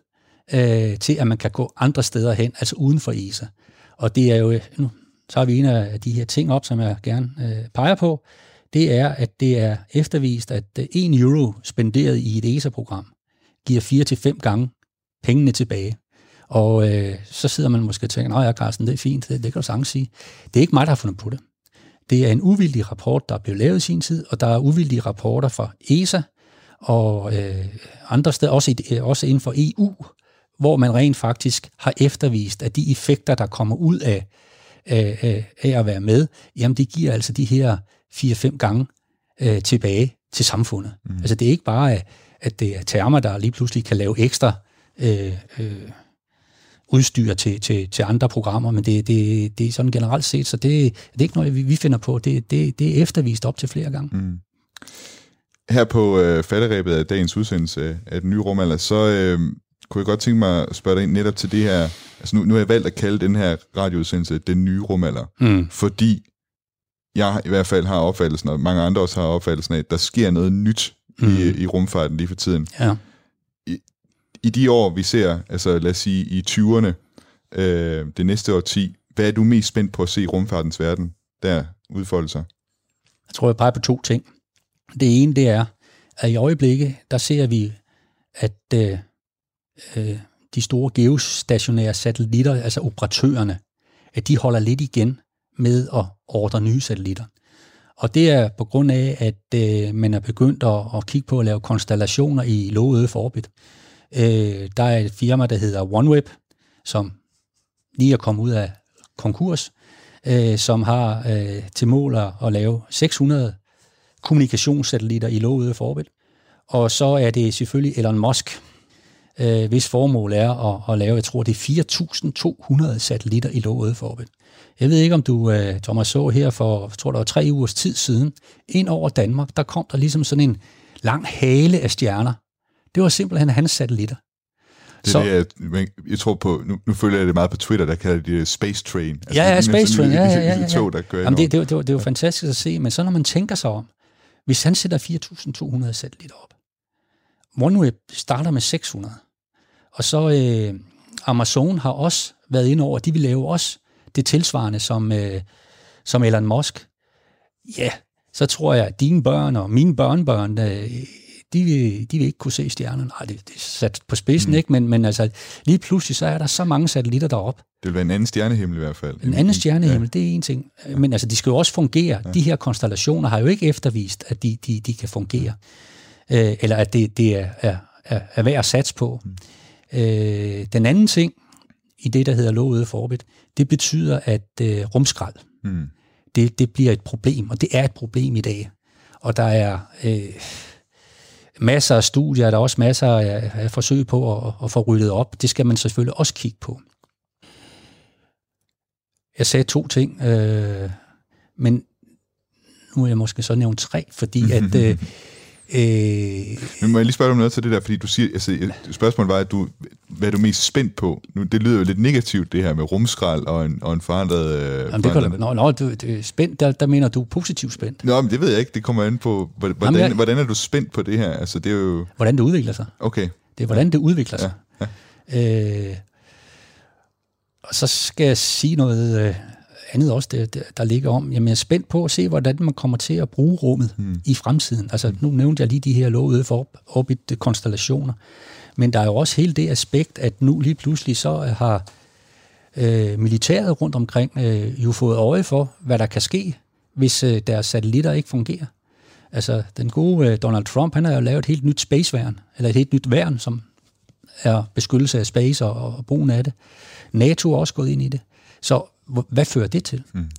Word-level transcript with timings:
øh, 0.53 0.99
til, 0.99 1.13
at 1.13 1.27
man 1.27 1.37
kan 1.37 1.51
gå 1.51 1.73
andre 1.77 2.03
steder 2.03 2.33
hen, 2.33 2.53
altså 2.59 2.75
uden 2.75 2.99
for 2.99 3.13
ESA. 3.15 3.45
Og 3.97 4.15
det 4.15 4.31
er 4.31 4.35
jo, 4.35 4.59
nu 4.77 4.91
har 5.33 5.45
vi 5.45 5.57
en 5.57 5.65
af 5.65 5.99
de 5.99 6.11
her 6.11 6.25
ting 6.25 6.51
op, 6.51 6.65
som 6.65 6.79
jeg 6.79 6.97
gerne 7.03 7.29
øh, 7.39 7.69
peger 7.73 7.95
på, 7.95 8.25
det 8.73 8.93
er, 8.93 9.09
at 9.09 9.39
det 9.39 9.59
er 9.59 9.77
eftervist, 9.93 10.51
at 10.51 10.63
1 10.75 10.87
øh, 10.95 11.19
euro 11.21 11.53
spenderet 11.63 12.17
i 12.17 12.37
et 12.37 12.57
ESA-program 12.57 13.05
giver 13.67 13.81
4 13.81 14.03
til 14.03 14.17
fem 14.17 14.39
gange 14.39 14.69
pengene 15.23 15.51
tilbage. 15.51 15.97
Og 16.49 16.89
øh, 16.89 17.15
så 17.25 17.47
sidder 17.47 17.69
man 17.69 17.81
måske 17.81 18.05
og 18.05 18.09
tænker, 18.09 18.29
nej 18.29 18.43
ja, 18.45 18.51
Carsten, 18.51 18.87
det 18.87 18.93
er 18.93 18.97
fint, 18.97 19.29
det, 19.29 19.43
det 19.43 19.53
kan 19.53 19.59
du 19.59 19.65
sagtens 19.65 19.87
sige. 19.87 20.11
Det 20.45 20.55
er 20.55 20.61
ikke 20.61 20.75
mig, 20.75 20.85
der 20.85 20.91
har 20.91 20.95
fundet 20.95 21.17
på 21.17 21.29
det. 21.29 21.39
Det 22.09 22.27
er 22.27 22.31
en 22.31 22.41
uvildig 22.41 22.91
rapport, 22.91 23.29
der 23.29 23.35
er 23.35 23.39
blevet 23.39 23.59
lavet 23.59 23.77
i 23.77 23.79
sin 23.79 24.01
tid, 24.01 24.25
og 24.29 24.39
der 24.39 24.47
er 24.47 24.57
uvildige 24.57 25.01
rapporter 25.01 25.49
fra 25.49 25.71
ESA, 25.89 26.21
og 26.81 27.37
øh, 27.37 27.65
andre 28.09 28.33
steder, 28.33 28.51
også, 28.51 28.71
i, 28.71 28.97
også 28.97 29.25
inden 29.25 29.39
for 29.39 29.53
EU, 29.57 29.95
hvor 30.59 30.77
man 30.77 30.93
rent 30.93 31.17
faktisk 31.17 31.69
har 31.77 31.93
eftervist, 31.97 32.63
at 32.63 32.75
de 32.75 32.91
effekter, 32.91 33.35
der 33.35 33.47
kommer 33.47 33.75
ud 33.75 33.99
af, 33.99 34.27
af, 34.85 35.45
af 35.61 35.69
at 35.69 35.85
være 35.85 35.99
med, 35.99 36.27
jamen 36.55 36.75
det 36.75 36.89
giver 36.89 37.13
altså 37.13 37.33
de 37.33 37.45
her 37.45 37.77
4-5 38.13 38.57
gange 38.57 38.85
øh, 39.41 39.61
tilbage 39.61 40.15
til 40.31 40.45
samfundet. 40.45 40.93
Mm. 41.05 41.17
Altså 41.17 41.35
det 41.35 41.45
er 41.45 41.51
ikke 41.51 41.63
bare, 41.63 42.01
at 42.41 42.59
det 42.59 42.77
er 42.77 42.83
termer, 42.83 43.19
der 43.19 43.37
lige 43.37 43.51
pludselig 43.51 43.85
kan 43.85 43.97
lave 43.97 44.19
ekstra 44.19 44.53
øh, 44.99 45.33
øh, 45.59 45.89
udstyr 46.91 47.33
til, 47.33 47.61
til, 47.61 47.89
til 47.89 48.03
andre 48.07 48.29
programmer, 48.29 48.71
men 48.71 48.83
det, 48.83 49.07
det, 49.07 49.57
det 49.57 49.67
er 49.67 49.71
sådan 49.71 49.91
generelt 49.91 50.25
set, 50.25 50.47
så 50.47 50.57
det, 50.57 50.93
det 50.93 51.19
er 51.19 51.21
ikke 51.21 51.37
noget, 51.37 51.55
vi, 51.69 51.75
finder 51.75 51.97
på. 51.97 52.19
Det, 52.19 52.51
det, 52.51 52.79
det 52.79 52.97
er 52.97 53.01
eftervist 53.01 53.45
op 53.45 53.57
til 53.57 53.69
flere 53.69 53.91
gange. 53.91 54.17
Mm. 54.17 54.39
Her 55.69 55.83
på 55.83 56.19
øh, 56.19 56.43
falderæbet 56.43 56.93
af 56.93 57.05
dagens 57.05 57.37
udsendelse 57.37 57.99
af 58.05 58.21
den 58.21 58.29
nye 58.29 58.39
rumalder, 58.39 58.77
så 58.77 58.95
øh, 58.95 59.39
kunne 59.89 59.99
jeg 59.99 60.05
godt 60.05 60.19
tænke 60.19 60.39
mig 60.39 60.67
at 60.69 60.75
spørge 60.75 60.95
dig 60.95 61.03
ind 61.03 61.11
netop 61.11 61.35
til 61.35 61.51
det 61.51 61.63
her, 61.63 61.89
altså 62.19 62.35
nu, 62.35 62.43
nu 62.43 62.53
har 62.53 62.59
jeg 62.59 62.69
valgt 62.69 62.87
at 62.87 62.95
kalde 62.95 63.19
den 63.19 63.35
her 63.35 63.55
radioudsendelse 63.77 64.37
den 64.37 64.65
nye 64.65 64.81
rumalder, 64.81 65.25
mm. 65.39 65.67
fordi 65.69 66.25
jeg 67.15 67.41
i 67.45 67.49
hvert 67.49 67.67
fald 67.67 67.85
har 67.85 67.99
opfattelsen, 67.99 68.49
og 68.49 68.59
mange 68.59 68.81
andre 68.81 69.01
også 69.01 69.19
har 69.21 69.27
opfattelsen 69.27 69.73
af, 69.73 69.79
at 69.79 69.91
der 69.91 69.97
sker 69.97 70.31
noget 70.31 70.51
nyt 70.51 70.93
mm. 71.19 71.37
i, 71.37 71.61
i 71.61 71.67
rumfarten 71.67 72.17
lige 72.17 72.27
for 72.27 72.35
tiden. 72.35 72.67
Ja. 72.79 72.95
I, 74.43 74.49
de 74.49 74.71
år, 74.71 74.89
vi 74.89 75.03
ser, 75.03 75.39
altså 75.49 75.79
lad 75.79 75.91
os 75.91 75.97
sige 75.97 76.25
i 76.25 76.43
20'erne, 76.49 76.93
øh, 77.51 78.07
det 78.17 78.25
næste 78.25 78.55
år 78.55 78.61
10, 78.61 78.95
hvad 79.15 79.27
er 79.27 79.31
du 79.31 79.43
mest 79.43 79.67
spændt 79.67 79.93
på 79.93 80.03
at 80.03 80.09
se 80.09 80.21
i 80.21 80.27
rumfartens 80.27 80.79
verden, 80.79 81.13
der 81.43 81.63
udfolde 81.89 82.29
sig? 82.29 82.43
Jeg 83.27 83.33
tror, 83.33 83.47
jeg 83.47 83.57
peger 83.57 83.71
på 83.71 83.79
to 83.79 84.01
ting. 84.01 84.25
Det 84.99 85.23
ene, 85.23 85.33
det 85.33 85.49
er, 85.49 85.65
at 86.17 86.29
i 86.29 86.35
øjeblikket, 86.35 86.95
der 87.11 87.17
ser 87.17 87.47
vi, 87.47 87.73
at 88.35 88.57
øh, 88.73 88.97
øh, 89.95 90.19
de 90.55 90.61
store 90.61 90.91
geostationære 90.95 91.93
satellitter, 91.93 92.63
altså 92.63 92.81
operatørerne, 92.81 93.59
at 94.13 94.27
de 94.27 94.37
holder 94.37 94.59
lidt 94.59 94.81
igen 94.81 95.19
med 95.57 95.87
at 95.93 96.05
ordre 96.27 96.61
nye 96.61 96.81
satellitter. 96.81 97.25
Og 97.97 98.13
det 98.13 98.29
er 98.31 98.49
på 98.57 98.65
grund 98.65 98.91
af, 98.91 99.17
at 99.19 99.59
øh, 99.59 99.95
man 99.95 100.13
er 100.13 100.19
begyndt 100.19 100.63
at, 100.63 100.85
at 100.95 101.05
kigge 101.05 101.25
på 101.25 101.39
at 101.39 101.45
lave 101.45 101.59
konstellationer 101.59 102.43
i 102.43 102.69
low 102.69 102.95
Earth 102.95 103.15
orbit. 103.15 103.49
Øh, 104.15 104.69
der 104.77 104.83
er 104.83 104.97
et 104.97 105.11
firma, 105.11 105.45
der 105.45 105.57
hedder 105.57 105.93
OneWeb, 105.93 106.29
som 106.85 107.11
lige 107.97 108.13
er 108.13 108.17
kommet 108.17 108.43
ud 108.43 108.49
af 108.49 108.71
konkurs, 109.17 109.71
øh, 110.27 110.57
som 110.57 110.83
har 110.83 111.23
øh, 111.29 111.63
til 111.75 111.87
mål 111.87 112.15
at 112.15 112.53
lave 112.53 112.81
600 112.89 113.55
kommunikationssatellitter 114.21 115.27
i 115.27 115.39
low 115.39 115.65
Earth 115.65 115.81
orbit. 115.81 116.07
Og 116.69 116.91
så 116.91 117.05
er 117.05 117.31
det 117.31 117.53
selvfølgelig 117.53 117.97
Elon 117.97 118.19
Musk, 118.19 118.61
øh, 119.39 119.69
hvis 119.69 119.87
formål 119.87 120.33
er 120.33 120.51
at, 120.51 120.93
at 120.93 120.97
lave, 120.97 121.15
jeg 121.15 121.23
tror 121.23 121.43
det 121.43 121.69
er 121.69 121.83
4.200 122.93 122.97
satellitter 122.97 123.49
i 123.49 123.59
low 123.59 123.85
Earth 123.85 124.03
orbit. 124.03 124.27
Jeg 124.79 124.89
ved 124.89 124.97
ikke, 124.97 125.15
om 125.15 125.21
du, 125.21 125.51
øh, 125.51 125.79
Thomas, 125.79 126.07
så 126.07 126.29
her 126.29 126.49
for, 126.49 126.81
jeg 126.81 126.97
tror 126.97 127.11
der 127.11 127.19
var 127.19 127.23
tre 127.23 127.47
ugers 127.51 127.73
tid 127.73 127.95
siden, 127.95 128.33
ind 128.67 128.87
over 128.89 129.09
Danmark, 129.09 129.49
der 129.57 129.63
kom 129.63 129.85
der 129.91 129.97
ligesom 129.97 130.23
sådan 130.23 130.49
en 130.49 130.57
lang 131.01 131.25
hale 131.27 131.79
af 131.79 131.91
stjerner. 131.91 132.33
Det 132.95 133.03
var 133.03 133.09
simpelthen 133.09 133.49
hans 133.49 133.71
satellitter. 133.71 134.15
Det 135.05 135.11
så, 135.11 135.19
det, 135.19 135.47
jeg, 135.73 135.87
jeg 136.09 136.19
tror 136.19 136.35
på, 136.35 136.63
nu, 136.65 136.79
nu 136.87 136.93
følger 136.93 137.17
jeg 137.17 137.27
det 137.27 137.35
meget 137.35 137.51
på 137.51 137.57
Twitter, 137.57 137.85
der 137.85 137.95
kalder 137.95 138.21
de 138.21 138.45
Space 138.45 138.83
Train. 138.83 139.15
Altså, 139.27 139.41
ja, 139.41 139.49
ja, 139.49 139.61
Space 139.61 139.97
Train, 139.97 140.11
ja, 140.11 140.23
ja, 140.23 140.31
ja. 140.31 140.39
ja, 140.39 140.59
ja. 140.59 140.67
Tog, 140.67 140.93
der 140.93 141.01
Jamen, 141.13 141.37
det, 141.37 141.51
det, 141.51 141.69
det, 141.69 141.77
var, 141.77 141.83
det 141.83 141.95
var 141.95 142.01
fantastisk 142.01 142.49
at 142.49 142.55
se, 142.55 142.79
men 142.79 142.91
så 142.91 143.03
når 143.03 143.11
man 143.11 143.23
tænker 143.23 143.55
sig 143.55 143.69
om, 143.69 143.85
hvis 144.45 144.63
han 144.63 144.75
sætter 144.75 144.97
4.200 145.85 145.91
satellitter 145.91 146.35
op, 146.43 146.53
OneWeb 147.61 147.95
starter 148.11 148.51
med 148.51 148.61
600, 148.61 149.13
og 149.93 150.03
så 150.03 150.29
øh, 150.29 150.79
Amazon 151.25 151.79
har 151.79 151.91
også 151.91 152.33
været 152.49 152.67
inde 152.67 152.83
over, 152.83 152.99
de 152.99 153.13
vil 153.13 153.21
lave 153.21 153.47
også 153.47 153.79
det 154.15 154.25
tilsvarende 154.25 154.79
som, 154.79 155.11
øh, 155.11 155.41
som 156.05 156.23
Elon 156.23 156.45
Musk, 156.45 156.87
ja, 157.77 157.89
så 158.33 158.45
tror 158.45 158.73
jeg, 158.73 158.85
at 158.85 158.99
dine 158.99 159.23
børn 159.23 159.55
og 159.55 159.69
mine 159.69 159.95
børnebørn, 159.95 160.59
øh, 160.59 160.91
de, 161.53 161.63
vil, 161.63 162.11
de 162.11 162.17
vil 162.17 162.25
ikke 162.27 162.37
kunne 162.37 162.51
se 162.51 162.69
stjernerne. 162.69 163.03
Nej, 163.03 163.19
det, 163.19 163.47
det 163.47 163.55
er 163.55 163.59
sat 163.59 163.99
på 164.07 164.15
spidsen, 164.15 164.51
mm. 164.51 164.57
ikke? 164.57 164.71
Men, 164.71 164.87
men 164.87 165.05
altså, 165.05 165.29
lige 165.65 165.77
pludselig 165.77 166.15
så 166.15 166.25
er 166.25 166.37
der 166.37 166.47
så 166.47 166.63
mange 166.63 166.87
satellitter 166.87 167.27
deroppe. 167.27 167.63
Det 167.83 167.89
vil 167.89 167.93
være 167.93 168.01
en 168.01 168.11
anden 168.11 168.27
stjernehimmel 168.27 168.77
i 168.77 168.79
hvert 168.79 168.95
fald. 168.95 169.17
En 169.23 169.33
anden 169.33 169.53
stjernehimmel, 169.53 170.09
ja. 170.13 170.19
det 170.19 170.29
er 170.29 170.35
en 170.35 170.41
ting. 170.41 170.65
Men 170.97 171.13
altså, 171.13 171.27
de 171.27 171.35
skal 171.35 171.49
jo 171.49 171.55
også 171.55 171.73
fungere. 171.73 172.21
Ja. 172.25 172.31
De 172.31 172.41
her 172.41 172.55
konstellationer 172.55 173.29
har 173.29 173.39
jo 173.39 173.45
ikke 173.45 173.67
eftervist, 173.67 174.23
at 174.27 174.43
de, 174.43 174.57
de, 174.67 174.79
de 174.79 174.93
kan 174.93 175.09
fungere. 175.09 175.53
Øh, 176.31 176.55
eller 176.59 176.75
at 176.75 176.93
det, 176.93 177.17
det 177.17 177.35
er, 177.35 177.49
er, 177.61 177.77
er, 178.05 178.21
er 178.35 178.43
værd 178.43 178.59
at 178.59 178.65
satse 178.65 178.95
på. 178.95 179.19
Mm. 179.25 179.35
Øh, 179.99 180.65
den 180.73 180.85
anden 180.85 181.07
ting, 181.07 181.33
i 181.99 182.09
det, 182.09 182.25
der 182.25 182.33
hedder 182.33 182.51
low 182.51 182.75
Earth 182.75 182.95
orbit, 182.95 183.25
det 183.57 183.67
betyder, 183.67 184.19
at 184.23 184.47
øh, 184.61 184.85
rumskrald, 184.85 185.33
mm. 185.63 185.87
det, 186.35 186.59
det 186.59 186.73
bliver 186.73 186.91
et 186.91 187.01
problem, 187.01 187.49
og 187.49 187.61
det 187.61 187.69
er 187.71 187.83
et 187.83 187.91
problem 187.91 188.35
i 188.35 188.41
dag. 188.41 188.69
Og 189.21 189.37
der 189.37 189.43
er 189.43 189.79
øh, 190.03 190.29
masser 191.59 191.95
af 191.95 192.03
studier, 192.03 192.51
der 192.51 192.57
er 192.57 192.61
også 192.61 192.75
masser 192.79 193.07
af, 193.07 193.51
af 193.53 193.71
forsøg 193.71 194.07
på 194.07 194.47
at, 194.47 194.53
at 194.63 194.71
få 194.71 194.81
ryddet 194.81 195.11
op. 195.11 195.41
Det 195.41 195.49
skal 195.49 195.65
man 195.65 195.77
selvfølgelig 195.77 196.17
også 196.17 196.33
kigge 196.33 196.57
på. 196.61 196.81
Jeg 199.37 199.47
sagde 199.47 199.63
to 199.63 199.87
ting, 199.87 200.21
øh, 200.21 200.89
men 201.57 201.83
nu 202.95 203.03
er 203.03 203.07
jeg 203.07 203.17
måske 203.17 203.43
så 203.43 203.55
nævnt 203.55 203.79
tre, 203.79 204.05
fordi 204.11 204.51
at 204.51 204.75
øh, 204.83 205.03
Øh, 205.73 205.81
Men 206.81 206.91
må 206.91 206.97
jeg 206.97 207.05
lige 207.05 207.13
spørge 207.13 207.27
dig 207.27 207.31
om 207.31 207.37
noget 207.37 207.51
til 207.51 207.63
det 207.63 207.71
der, 207.71 207.79
fordi 207.79 207.97
du 207.97 208.07
siger, 208.07 208.29
altså, 208.33 208.71
spørgsmålet 208.91 209.29
var, 209.29 209.37
at 209.37 209.51
du, 209.51 209.67
hvad 210.07 210.27
er 210.27 210.31
du 210.31 210.37
mest 210.37 210.63
spændt 210.63 210.95
på? 210.95 211.21
Nu, 211.33 211.43
det 211.43 211.63
lyder 211.63 211.77
jo 211.77 211.83
lidt 211.83 211.99
negativt, 211.99 212.51
det 212.51 212.63
her 212.63 212.73
med 212.73 212.91
rumskrald 212.91 213.45
og 213.45 213.65
en, 213.65 213.79
og 213.81 213.93
en 213.93 214.01
forandret... 214.01 214.59
Øh, 214.59 214.91
Jamen, 214.91 215.03
det 215.03 215.11
kan, 215.11 215.39
nå, 215.39 215.53
nå, 215.53 215.71
du, 215.71 215.89
det 215.89 216.19
er 216.19 216.23
spændt, 216.23 216.59
der, 216.59 216.71
der 216.71 216.85
mener 216.85 217.07
du 217.07 217.23
positivt 217.23 217.73
spændt. 217.73 218.05
Nå, 218.05 218.21
men 218.21 218.31
det 218.31 218.41
ved 218.41 218.49
jeg 218.49 218.59
ikke, 218.59 218.71
det 218.73 218.83
kommer 218.83 219.03
an 219.03 219.17
på, 219.17 219.49
hvordan, 219.57 219.75
Jamen, 219.81 219.99
jeg, 219.99 220.13
hvordan 220.13 220.37
er 220.37 220.43
du 220.43 220.53
spændt 220.53 220.91
på 220.91 221.01
det 221.01 221.17
her? 221.17 221.31
Altså, 221.31 221.59
det 221.59 221.71
er 221.71 221.75
jo... 221.75 222.05
Hvordan 222.15 222.37
det 222.37 222.43
udvikler 222.43 222.73
sig. 222.73 222.85
Okay. 222.99 223.29
Det 223.57 223.63
er, 223.63 223.65
hvordan 223.65 223.87
ja. 223.87 223.91
det 223.91 223.97
udvikler 223.97 224.39
sig. 224.39 224.51
Ja. 224.81 224.85
Ja. 225.31 225.89
Øh, 225.89 225.95
og 227.63 227.75
så 227.75 227.87
skal 227.87 228.25
jeg 228.25 228.37
sige 228.37 228.75
noget... 228.75 229.27
Øh, 229.27 229.35
andet 229.93 230.11
også, 230.11 230.29
der, 230.31 230.61
der 230.77 230.83
ligger 230.83 231.09
om. 231.09 231.31
Jamen, 231.31 231.47
jeg 231.47 231.51
er 231.51 231.55
spændt 231.55 231.89
på 231.89 232.05
at 232.05 232.11
se, 232.11 232.27
hvordan 232.27 232.57
man 232.59 232.73
kommer 232.73 232.97
til 232.97 233.13
at 233.13 233.29
bruge 233.29 233.55
rummet 233.55 233.95
mm. 233.97 234.21
i 234.25 234.33
fremtiden. 234.33 234.89
Altså, 234.91 235.13
nu 235.21 235.29
nævnte 235.29 235.61
jeg 235.61 235.69
lige 235.69 235.79
de 235.79 235.93
her 235.93 236.09
lovede 236.09 236.43
for 236.43 236.67
orbit-konstellationer. 236.87 238.13
Men 238.75 238.93
der 238.93 238.99
er 238.99 239.05
jo 239.05 239.15
også 239.15 239.35
hele 239.35 239.53
det 239.53 239.69
aspekt, 239.69 240.19
at 240.19 240.41
nu 240.41 240.59
lige 240.59 240.75
pludselig 240.75 241.17
så 241.17 241.37
har 241.37 241.85
øh, 242.77 243.19
militæret 243.19 243.81
rundt 243.81 243.95
omkring 243.95 244.31
øh, 244.37 244.83
jo 244.83 244.91
fået 244.91 245.17
øje 245.17 245.43
for, 245.43 245.71
hvad 245.79 245.99
der 245.99 246.05
kan 246.05 246.21
ske, 246.21 246.57
hvis 246.93 247.23
øh, 247.23 247.39
deres 247.47 247.65
satellitter 247.65 248.11
ikke 248.11 248.29
fungerer. 248.29 248.65
Altså, 249.31 249.63
den 249.77 249.89
gode 249.89 250.27
øh, 250.27 250.37
Donald 250.41 250.65
Trump, 250.65 250.93
han 250.93 251.05
har 251.05 251.13
jo 251.13 251.19
lavet 251.19 251.39
et 251.39 251.45
helt 251.45 251.63
nyt 251.63 251.81
spaceværn, 251.81 252.39
eller 252.57 252.69
et 252.69 252.75
helt 252.75 252.93
nyt 252.93 253.11
værn, 253.11 253.39
som 253.39 253.61
er 254.43 254.63
beskyttelse 254.73 255.19
af 255.19 255.25
space 255.25 255.65
og, 255.65 255.97
og 255.97 256.05
brugen 256.05 256.29
af 256.29 256.43
det. 256.43 256.53
NATO 257.11 257.53
er 257.53 257.57
også 257.57 257.73
gået 257.73 257.89
ind 257.89 258.01
i 258.01 258.07
det. 258.07 258.19
Så 258.61 258.83
hvad 259.29 259.45
fører 259.45 259.67
det 259.67 259.83
til? 259.83 260.03
Mm. 260.13 260.29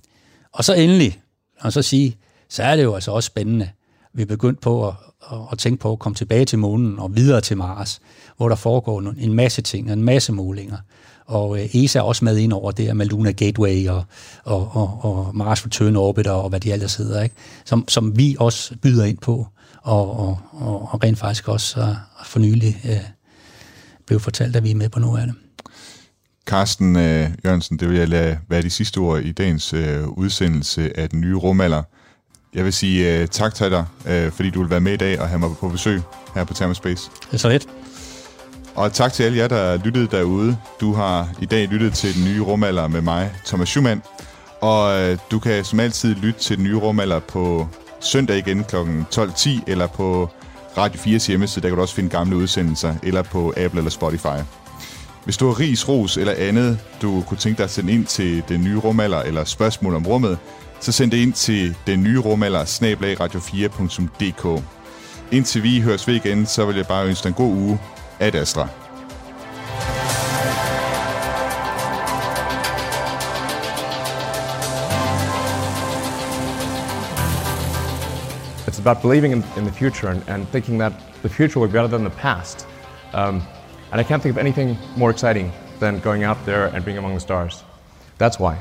Og 0.51 0.63
så 0.63 0.73
endelig, 0.73 1.21
og 1.59 1.73
så 1.73 1.81
sige, 1.81 2.17
så 2.49 2.63
er 2.63 2.75
det 2.75 2.83
jo 2.83 2.95
altså 2.95 3.11
også 3.11 3.27
spændende. 3.27 3.69
Vi 4.13 4.21
er 4.21 4.25
begyndt 4.25 4.61
på 4.61 4.87
at, 4.87 4.93
at 5.51 5.57
tænke 5.57 5.79
på 5.79 5.91
at 5.91 5.99
komme 5.99 6.15
tilbage 6.15 6.45
til 6.45 6.59
månen 6.59 6.99
og 6.99 7.15
videre 7.15 7.41
til 7.41 7.57
Mars, 7.57 8.01
hvor 8.37 8.49
der 8.49 8.55
foregår 8.55 9.13
en 9.17 9.33
masse 9.33 9.61
ting, 9.61 9.91
en 9.91 10.03
masse 10.03 10.31
målinger. 10.31 10.77
Og 11.25 11.59
øh, 11.59 11.75
ESA 11.75 11.99
er 11.99 12.03
også 12.03 12.25
med 12.25 12.37
ind 12.37 12.53
over 12.53 12.71
det 12.71 12.95
med 12.95 13.05
Luna 13.05 13.31
Gateway 13.31 13.87
og, 13.87 14.03
og, 14.43 14.75
og, 14.75 14.99
og 15.01 15.35
Mars 15.35 15.65
Return 15.65 15.95
Orbiter 15.95 16.31
og 16.31 16.49
hvad 16.49 16.59
de 16.59 16.71
ellers 16.71 16.95
hedder, 16.95 17.23
ikke? 17.23 17.35
Som, 17.65 17.85
som 17.87 18.17
vi 18.17 18.35
også 18.39 18.75
byder 18.81 19.05
ind 19.05 19.17
på, 19.17 19.47
og, 19.81 20.19
og, 20.19 20.39
og 20.51 21.03
rent 21.03 21.17
faktisk 21.17 21.47
også 21.47 21.81
uh, 21.81 22.25
for 22.25 22.39
nylig 22.39 22.81
uh, 22.83 22.91
blev 24.05 24.19
fortalt, 24.19 24.55
at 24.55 24.63
vi 24.63 24.71
er 24.71 24.75
med 24.75 24.89
på 24.89 24.99
noget 24.99 25.21
af 25.21 25.27
det. 25.27 25.35
Carsten 26.51 26.95
øh, 26.95 27.29
Jørgensen, 27.45 27.77
det 27.77 27.89
vil 27.89 27.97
jeg 27.97 28.09
lade 28.09 28.39
være 28.49 28.61
de 28.61 28.69
sidste 28.69 28.97
ord 28.97 29.19
i 29.19 29.31
dagens 29.31 29.73
øh, 29.73 30.07
udsendelse 30.07 30.99
af 30.99 31.09
den 31.09 31.21
nye 31.21 31.35
rumalder. 31.35 31.83
Jeg 32.53 32.65
vil 32.65 32.73
sige 32.73 33.19
øh, 33.19 33.27
tak 33.27 33.55
til 33.55 33.71
dig, 33.71 33.85
øh, 34.07 34.31
fordi 34.31 34.49
du 34.49 34.61
vil 34.61 34.69
være 34.69 34.79
med 34.79 34.93
i 34.93 34.97
dag 34.97 35.19
og 35.19 35.27
have 35.27 35.39
mig 35.39 35.49
på 35.59 35.69
besøg 35.69 36.01
her 36.35 36.43
på 36.43 36.53
Thermospace. 36.53 37.09
Det 37.25 37.33
er 37.33 37.37
så 37.37 37.49
lidt. 37.49 37.67
Og 38.75 38.93
tak 38.93 39.13
til 39.13 39.23
alle 39.23 39.37
jer, 39.37 39.47
der 39.47 39.77
lyttede 39.77 40.07
derude. 40.07 40.57
Du 40.81 40.93
har 40.93 41.29
i 41.41 41.45
dag 41.45 41.67
lyttet 41.67 41.93
til 41.93 42.15
den 42.15 42.23
nye 42.23 42.41
rumalder 42.41 42.87
med 42.87 43.01
mig, 43.01 43.31
Thomas 43.45 43.69
Schumann. 43.69 44.01
Og 44.61 45.01
øh, 45.01 45.17
du 45.31 45.39
kan 45.39 45.63
som 45.63 45.79
altid 45.79 46.15
lytte 46.15 46.39
til 46.39 46.57
den 46.57 46.63
nye 46.63 46.77
rumalder 46.77 47.19
på 47.19 47.67
søndag 47.99 48.37
igen 48.37 48.63
kl. 48.63 48.75
12.10, 48.75 49.49
eller 49.67 49.87
på 49.87 50.29
Radio 50.77 50.99
4's 50.99 51.27
hjemmeside, 51.27 51.63
der 51.63 51.69
kan 51.69 51.75
du 51.75 51.81
også 51.81 51.95
finde 51.95 52.09
gamle 52.09 52.35
udsendelser, 52.35 52.95
eller 53.03 53.21
på 53.21 53.53
Apple 53.57 53.79
eller 53.79 53.91
Spotify. 53.91 54.60
Hvis 55.23 55.37
du 55.37 55.47
har 55.47 55.59
ris, 55.59 55.89
ros 55.89 56.17
eller 56.17 56.33
andet, 56.37 56.79
du 57.01 57.23
kunne 57.27 57.37
tænke 57.37 57.57
dig 57.57 57.63
at 57.63 57.69
sende 57.69 57.93
ind 57.93 58.05
til 58.05 58.43
den 58.49 58.63
nye 58.63 58.77
rumalder 58.77 59.21
eller 59.21 59.43
spørgsmål 59.43 59.95
om 59.95 60.07
rummet, 60.07 60.37
så 60.79 60.91
send 60.91 61.11
det 61.11 61.17
ind 61.17 61.33
til 61.33 61.77
den 61.87 62.03
nye 62.03 62.19
rumalder 62.19 62.63
radio4.dk. 63.21 64.63
Indtil 65.31 65.63
vi 65.63 65.81
høres 65.81 66.07
ved 66.07 66.15
igen, 66.15 66.45
så 66.45 66.65
vil 66.65 66.75
jeg 66.75 66.87
bare 66.87 67.07
ønske 67.07 67.23
dig 67.23 67.29
en 67.29 67.33
god 67.35 67.53
uge. 67.53 67.79
Ad 68.19 68.35
Astra. 68.35 68.67
It's 78.67 78.79
about 78.79 79.01
believing 79.01 79.33
in, 79.33 79.43
in 79.57 79.63
the 79.65 79.71
future 79.71 80.11
and, 80.11 80.21
and 80.27 80.47
thinking 80.47 80.79
that 80.79 80.93
the 81.21 81.29
future 81.29 81.59
will 81.59 81.71
be 81.71 81.73
better 81.73 81.97
than 81.97 82.01
the 82.01 82.17
past. 82.21 82.67
Um, 83.13 83.41
and 83.91 83.99
I 83.99 84.03
can't 84.03 84.21
think 84.23 84.33
of 84.35 84.37
anything 84.37 84.77
more 84.95 85.09
exciting 85.09 85.51
than 85.79 85.99
going 85.99 86.23
out 86.23 86.45
there 86.45 86.67
and 86.67 86.85
being 86.85 86.97
among 86.97 87.13
the 87.13 87.19
stars. 87.19 87.63
That's 88.17 88.39
why. 88.39 88.59